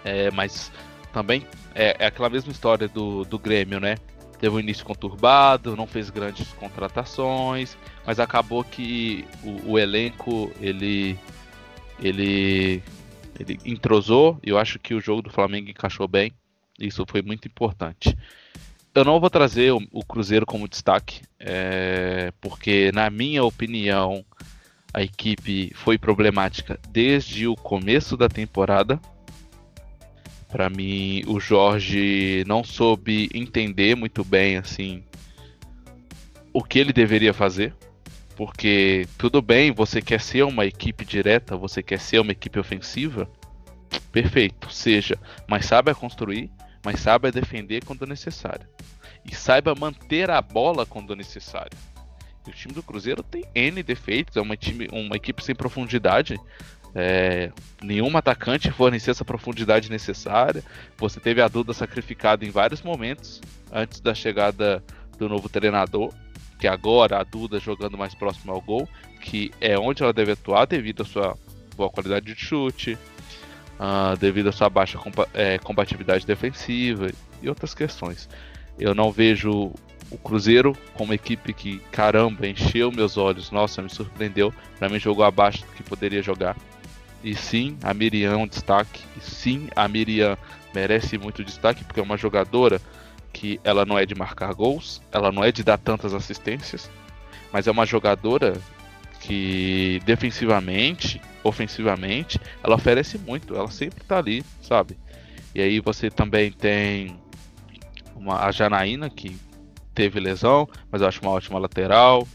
[0.05, 0.71] É, mas
[1.13, 3.97] também é, é, aquela mesma história do, do Grêmio, né?
[4.39, 7.77] Teve um início conturbado, não fez grandes contratações,
[8.07, 11.19] mas acabou que o, o elenco ele
[12.01, 12.83] ele
[13.39, 16.33] ele entrosou eu acho que o jogo do Flamengo encaixou bem.
[16.79, 18.17] Isso foi muito importante.
[18.95, 24.25] Eu não vou trazer o, o Cruzeiro como destaque, é, porque na minha opinião
[24.93, 29.01] a equipe foi problemática desde o começo da temporada.
[30.55, 35.03] Para mim, o Jorge não soube entender muito bem assim
[36.53, 37.75] o que ele deveria fazer.
[38.37, 43.29] Porque tudo bem, você quer ser uma equipe direta, você quer ser uma equipe ofensiva,
[44.13, 46.49] perfeito, seja, mas saiba construir,
[46.85, 48.69] mas saiba defender quando necessário.
[49.29, 51.77] E saiba manter a bola quando necessário.
[52.47, 56.39] o time do Cruzeiro tem N defeitos, é uma, time, uma equipe sem profundidade,
[56.95, 57.51] é,
[57.83, 60.63] nenhum atacante fornecia essa profundidade necessária.
[60.97, 63.41] Você teve a Duda sacrificada em vários momentos
[63.73, 64.83] antes da chegada
[65.19, 66.13] do novo treinador,
[66.59, 68.89] que agora a Duda jogando mais próximo ao gol,
[69.21, 71.37] que é onde ela deve atuar devido à sua
[71.77, 72.97] boa qualidade de chute,
[73.75, 74.99] uh, devido à sua baixa
[75.33, 77.11] é, combatividade defensiva
[77.43, 78.29] e outras questões.
[78.79, 79.73] Eu não vejo
[80.11, 84.55] o Cruzeiro como equipe que, caramba, encheu meus olhos, nossa, me surpreendeu.
[84.79, 86.57] Para mim, jogou abaixo do que poderia jogar.
[87.25, 89.03] E sim, a Miriam é um destaque.
[89.17, 90.37] E sim, a Miriam
[90.75, 92.79] merece muito destaque porque é uma jogadora
[93.33, 96.91] que ela não é de marcar gols, ela não é de dar tantas assistências,
[97.51, 98.55] mas é uma jogadora
[99.21, 104.97] que defensivamente, ofensivamente, ela oferece muito, ela sempre tá ali, sabe?
[105.55, 107.19] E aí você também tem
[108.15, 109.35] uma, a Janaína que
[109.95, 112.29] teve lesão, mas eu acho uma ótima lateral.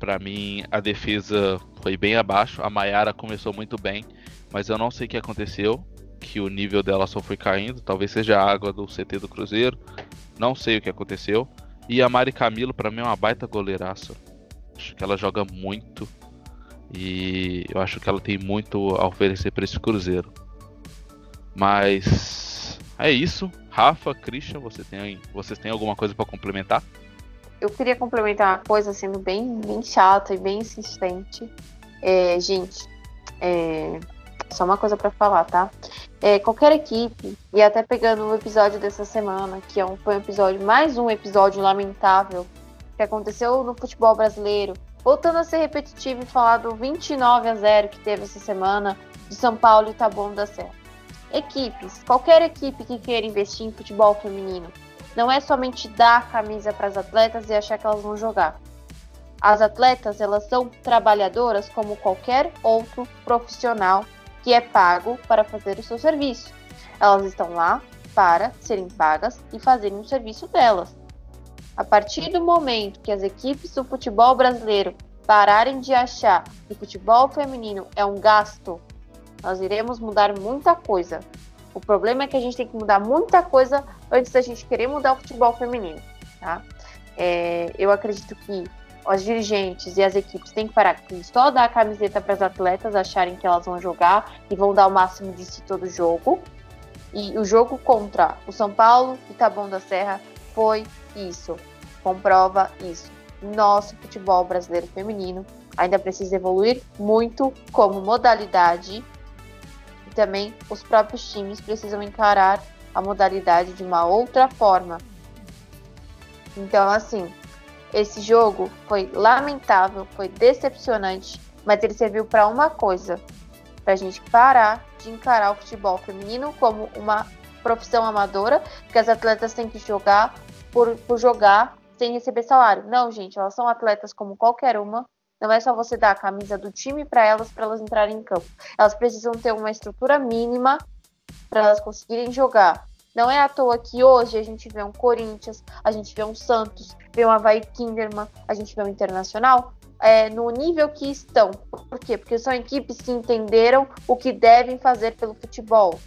[0.00, 2.60] Para mim, a defesa foi bem abaixo.
[2.60, 4.04] A Maiara começou muito bem,
[4.52, 5.84] mas eu não sei o que aconteceu,
[6.20, 7.80] que o nível dela só foi caindo.
[7.80, 9.78] Talvez seja a água do CT do Cruzeiro.
[10.38, 11.48] Não sei o que aconteceu.
[11.88, 14.14] E a Mari Camilo, para mim, é uma baita goleiraça.
[14.76, 16.08] Acho que ela joga muito.
[16.94, 20.32] E eu acho que ela tem muito a oferecer para esse Cruzeiro.
[21.54, 23.50] Mas é isso.
[23.70, 26.82] Rafa, Christian, você tem, vocês têm alguma coisa para complementar?
[27.60, 31.48] Eu queria complementar uma coisa sendo bem, bem chata e bem insistente.
[32.02, 32.86] É, gente,
[33.40, 33.98] é,
[34.52, 35.70] só uma coisa para falar, tá?
[36.20, 40.18] É, qualquer equipe, e até pegando o episódio dessa semana, que é um, foi um
[40.18, 42.46] episódio, mais um episódio lamentável
[42.96, 47.88] que aconteceu no futebol brasileiro, voltando a ser repetitivo e falar do 29 a 0
[47.88, 48.96] que teve essa semana
[49.28, 50.70] de São Paulo e Taboão da Serra.
[51.32, 54.70] Equipes, qualquer equipe que queira investir em futebol feminino,
[55.16, 58.60] não é somente dar a camisa para as atletas e achar que elas vão jogar.
[59.40, 64.04] As atletas, elas são trabalhadoras como qualquer outro profissional
[64.42, 66.52] que é pago para fazer o seu serviço.
[67.00, 67.82] Elas estão lá
[68.14, 70.94] para serem pagas e fazerem o serviço delas.
[71.76, 74.94] A partir do momento que as equipes do futebol brasileiro
[75.26, 78.80] pararem de achar que futebol feminino é um gasto,
[79.42, 81.20] nós iremos mudar muita coisa.
[81.74, 84.86] O problema é que a gente tem que mudar muita coisa antes da gente querer
[84.86, 86.00] mudar o futebol feminino.
[86.38, 86.62] Tá?
[87.16, 88.64] É, eu acredito que
[89.06, 92.42] os dirigentes e as equipes têm que parar com só dar a camiseta para as
[92.42, 96.40] atletas acharem que elas vão jogar e vão dar o máximo de si todo jogo.
[97.12, 100.20] E o jogo contra o São Paulo e Taboão da Serra
[100.54, 100.84] foi
[101.14, 101.56] isso,
[102.02, 103.10] comprova isso.
[103.42, 105.44] Nosso futebol brasileiro feminino
[105.76, 109.04] ainda precisa evoluir muito como modalidade
[110.06, 112.62] e também os próprios times precisam encarar
[112.94, 114.98] a modalidade de uma outra forma.
[116.56, 117.32] Então, assim,
[117.92, 123.20] esse jogo foi lamentável, foi decepcionante, mas ele serviu para uma coisa:
[123.84, 127.26] para a gente parar de encarar o futebol feminino como uma
[127.62, 130.34] profissão amadora, que as atletas têm que jogar
[130.70, 132.84] por, por jogar sem receber salário.
[132.88, 135.04] Não, gente, elas são atletas como qualquer uma.
[135.40, 138.22] Não é só você dar a camisa do time para elas para elas entrarem em
[138.22, 138.46] campo.
[138.78, 140.78] Elas precisam ter uma estrutura mínima
[141.50, 142.86] para elas conseguirem jogar.
[143.14, 146.34] Não é à toa que hoje a gente vê um Corinthians, a gente vê um
[146.34, 151.50] Santos, vê um Havaí Kinderman, a gente vê um Internacional é, no nível que estão.
[151.50, 152.16] Por quê?
[152.16, 156.00] Porque são equipes que entenderam o que devem fazer pelo futebol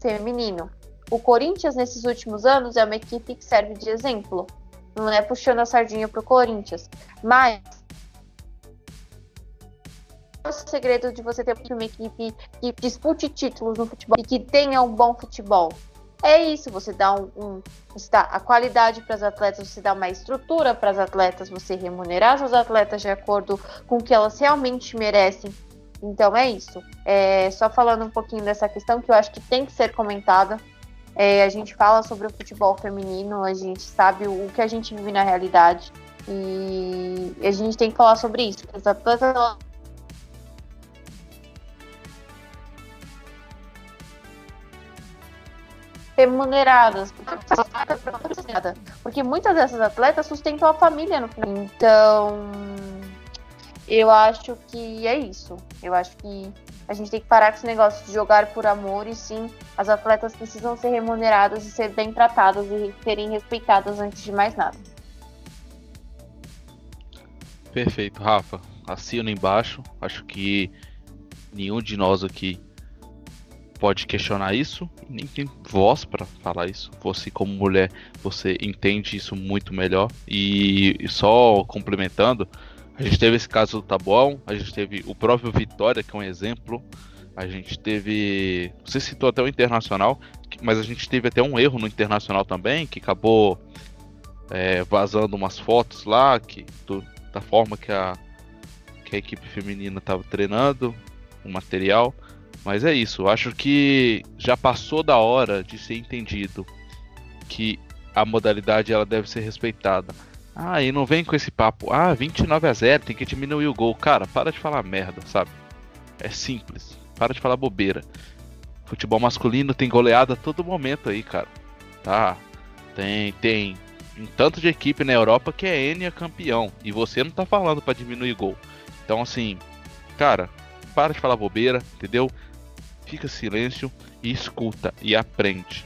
[0.00, 0.70] feminino.
[1.10, 4.46] O Corinthians, nesses últimos anos, é uma equipe que serve de exemplo.
[4.96, 6.88] Não é puxando a sardinha para o Corinthians.
[7.22, 7.60] Mas
[10.46, 14.80] o segredo de você ter uma equipe que dispute títulos no futebol e que tenha
[14.80, 15.70] um bom futebol
[16.22, 19.92] é isso, você dá um, um você dá a qualidade para as atletas, você dá
[19.92, 24.38] uma estrutura para as atletas, você remunerar as atletas de acordo com o que elas
[24.38, 25.52] realmente merecem.
[26.02, 26.82] Então é isso.
[27.04, 30.58] É, só falando um pouquinho dessa questão que eu acho que tem que ser comentada.
[31.14, 34.66] É, a gente fala sobre o futebol feminino, a gente sabe o, o que a
[34.66, 35.92] gente vive na realidade
[36.26, 38.64] e a gente tem que falar sobre isso.
[38.72, 39.34] As atletas
[46.16, 47.12] remuneradas,
[49.02, 51.48] porque muitas dessas atletas sustentam a família no final.
[51.56, 52.50] Então,
[53.88, 55.56] eu acho que é isso.
[55.82, 56.52] Eu acho que
[56.86, 59.88] a gente tem que parar com esse negócio de jogar por amor e sim, as
[59.88, 64.76] atletas precisam ser remuneradas e ser bem tratadas e serem respeitadas antes de mais nada.
[67.72, 68.60] Perfeito, Rafa.
[68.86, 69.82] Assino embaixo.
[70.00, 70.70] Acho que
[71.52, 72.60] nenhum de nós aqui
[73.82, 76.88] pode questionar isso, nem tem voz para falar isso.
[77.02, 77.90] Você, como mulher,
[78.22, 80.08] você entende isso muito melhor.
[80.28, 82.46] E, só complementando,
[82.96, 86.16] a gente teve esse caso do Tabuão, a gente teve o próprio Vitória, que é
[86.20, 86.80] um exemplo.
[87.36, 88.72] A gente teve.
[88.84, 90.20] Você citou até o Internacional,
[90.62, 93.60] mas a gente teve até um erro no Internacional também, que acabou
[94.48, 98.12] é, vazando umas fotos lá, que, do, da forma que a,
[99.04, 100.94] que a equipe feminina estava treinando,
[101.44, 102.14] o material.
[102.64, 106.64] Mas é isso, acho que já passou da hora de ser entendido
[107.48, 107.78] que
[108.14, 110.14] a modalidade ela deve ser respeitada.
[110.54, 113.74] Ah, e não vem com esse papo, ah, 29 a 0, tem que diminuir o
[113.74, 113.94] gol.
[113.94, 115.50] Cara, para de falar merda, sabe?
[116.20, 116.96] É simples.
[117.16, 118.02] Para de falar bobeira.
[118.84, 121.48] Futebol masculino tem goleada a todo momento aí, cara.
[122.02, 122.36] Tá?
[122.94, 123.76] Tem, tem
[124.18, 126.70] um tanto de equipe na Europa que é Enia campeão.
[126.84, 128.56] E você não tá falando para diminuir gol.
[129.04, 129.58] Então, assim,
[130.18, 130.50] cara,
[130.94, 132.30] para de falar bobeira, entendeu?
[133.12, 133.92] Fica silêncio
[134.22, 135.84] e escuta e aprende.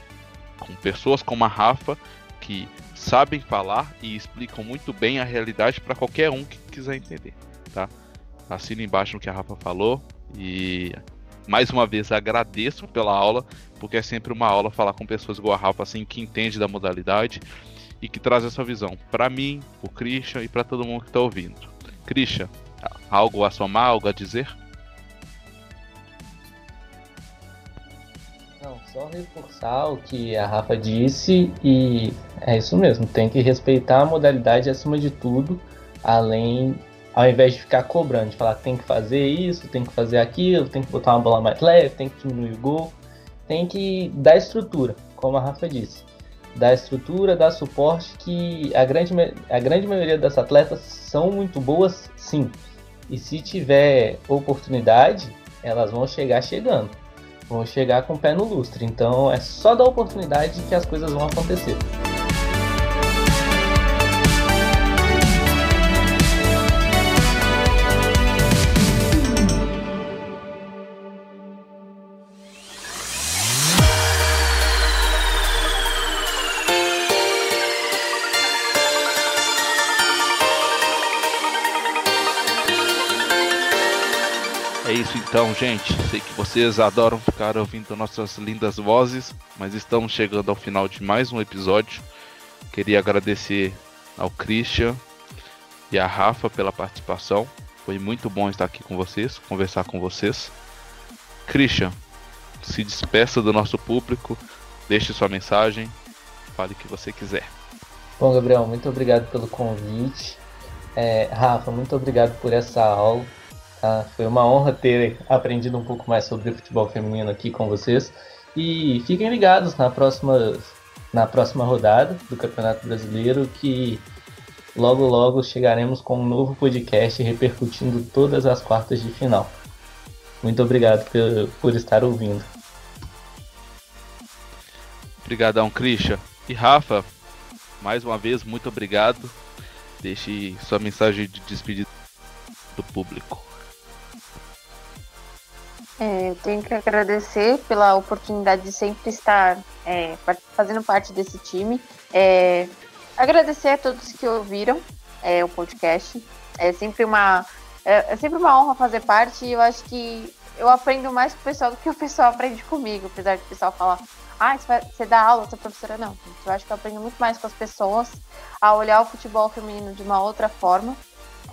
[0.57, 1.97] Com pessoas como a Rafa,
[2.39, 7.33] que sabem falar e explicam muito bem a realidade para qualquer um que quiser entender,
[7.73, 7.89] tá?
[8.49, 10.01] Assina embaixo no que a Rafa falou
[10.37, 10.93] e
[11.45, 13.45] mais uma vez agradeço pela aula,
[13.77, 16.69] porque é sempre uma aula falar com pessoas igual a Rafa assim que entende da
[16.69, 17.41] modalidade
[18.01, 21.19] e que traz essa visão para mim, o Christian e para todo mundo que está
[21.19, 21.59] ouvindo.
[22.05, 22.47] Christian,
[23.11, 24.47] algo a somar, algo a dizer?
[28.97, 34.05] Só reforçar o que a Rafa disse e é isso mesmo, tem que respeitar a
[34.05, 35.61] modalidade acima de tudo,
[36.03, 36.75] além
[37.13, 40.67] ao invés de ficar cobrando, de falar tem que fazer isso, tem que fazer aquilo,
[40.67, 42.93] tem que botar uma bola mais leve, tem que diminuir o gol,
[43.47, 46.03] tem que dar estrutura, como a Rafa disse
[46.55, 49.13] da estrutura, dar suporte, que a grande,
[49.47, 52.49] a grande maioria das atletas são muito boas, sim.
[53.11, 55.31] E se tiver oportunidade,
[55.61, 56.89] elas vão chegar chegando.
[57.49, 58.85] Vão chegar com o pé no lustre.
[58.85, 61.77] Então é só dar oportunidade que as coisas vão acontecer.
[85.37, 90.55] Então, gente, sei que vocês adoram ficar ouvindo nossas lindas vozes, mas estamos chegando ao
[90.55, 92.01] final de mais um episódio.
[92.73, 93.71] Queria agradecer
[94.17, 94.95] ao Christian
[95.91, 97.47] e à Rafa pela participação.
[97.85, 100.51] Foi muito bom estar aqui com vocês, conversar com vocês.
[101.45, 101.91] Christian,
[102.63, 104.35] se despeça do nosso público,
[104.89, 105.87] deixe sua mensagem,
[106.55, 107.47] fale o que você quiser.
[108.19, 110.35] Bom, Gabriel, muito obrigado pelo convite.
[110.95, 113.36] É, Rafa, muito obrigado por essa aula.
[113.81, 114.05] Tá?
[114.15, 118.11] Foi uma honra ter aprendido um pouco mais sobre futebol feminino aqui com vocês.
[118.55, 120.57] E fiquem ligados na próxima,
[121.13, 123.99] na próxima rodada do Campeonato Brasileiro, que
[124.75, 129.49] logo logo chegaremos com um novo podcast repercutindo todas as quartas de final.
[130.41, 132.43] Muito obrigado por, por estar ouvindo.
[135.23, 136.17] Obrigadão, Christian.
[136.47, 137.03] E Rafa,
[137.81, 139.29] mais uma vez, muito obrigado.
[140.01, 141.89] Deixe sua mensagem de despedida
[142.75, 143.43] do público.
[145.99, 150.15] É, tenho que agradecer pela oportunidade de sempre estar é,
[150.53, 151.81] fazendo parte desse time.
[152.13, 152.67] É,
[153.17, 154.79] agradecer a todos que ouviram
[155.23, 156.23] é, o podcast.
[156.59, 157.45] É sempre uma
[157.83, 161.39] é, é, sempre uma honra fazer parte e eu acho que eu aprendo mais com
[161.39, 163.99] o pessoal do que o pessoal aprende comigo, apesar de o pessoal falar,
[164.37, 166.17] ah, você dá aula, você é professora, não.
[166.45, 168.11] Eu acho que eu aprendo muito mais com as pessoas
[168.59, 170.97] a olhar o futebol feminino de uma outra forma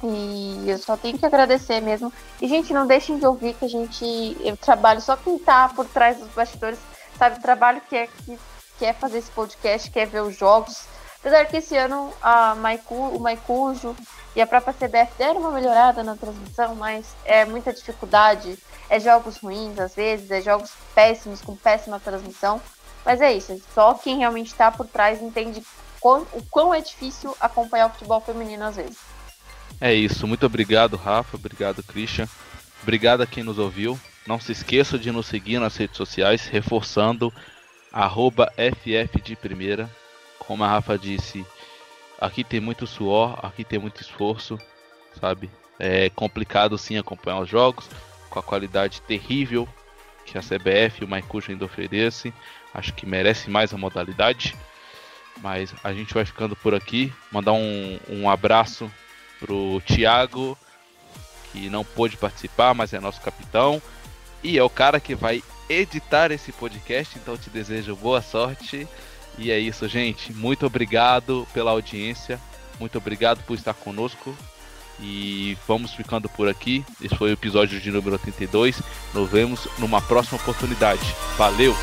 [0.07, 2.13] e eu só tenho que agradecer mesmo.
[2.41, 4.37] E, gente, não deixem de ouvir que a gente.
[4.41, 6.79] Eu trabalho só quem tá por trás dos bastidores,
[7.19, 7.39] sabe?
[7.39, 8.39] O trabalho que é, que,
[8.79, 10.85] que é fazer esse podcast, que é ver os jogos.
[11.21, 13.97] Apesar que esse ano a Maicu, o Maicujo
[14.37, 18.59] e a própria CBF deram uma melhorada na transmissão, mas é muita dificuldade.
[18.91, 22.61] É jogos ruins às vezes, é jogos péssimos, com péssima transmissão.
[23.07, 25.63] Mas é isso, só quem realmente está por trás entende
[26.03, 29.14] o quão é difícil acompanhar o futebol feminino às vezes.
[29.81, 32.29] É isso, muito obrigado, Rafa, obrigado, Christian.
[32.83, 33.99] Obrigado a quem nos ouviu.
[34.27, 37.33] Não se esqueça de nos seguir nas redes sociais, reforçando
[37.93, 39.91] arroba FF de primeira.
[40.39, 41.45] Como a Rafa disse,
[42.21, 44.59] aqui tem muito suor, aqui tem muito esforço,
[45.21, 45.51] sabe?
[45.79, 47.89] É complicado sim acompanhar os jogos
[48.31, 49.69] com a qualidade terrível
[50.25, 52.33] que a CBF e o Maicujo ainda oferece.
[52.73, 54.57] Acho que merece mais a modalidade.
[55.41, 57.13] Mas a gente vai ficando por aqui.
[57.31, 58.91] Mandar um, um abraço
[59.39, 60.57] pro Thiago,
[61.53, 63.81] que não pôde participar, mas é nosso capitão.
[64.43, 68.87] E é o cara que vai editar esse podcast, então te desejo boa sorte.
[69.39, 70.33] E é isso, gente.
[70.33, 72.41] Muito obrigado pela audiência.
[72.79, 74.35] Muito obrigado por estar conosco.
[75.01, 76.85] E vamos ficando por aqui.
[77.03, 78.81] Esse foi o episódio de número 82.
[79.13, 81.15] Nos vemos numa próxima oportunidade.
[81.37, 81.75] Valeu!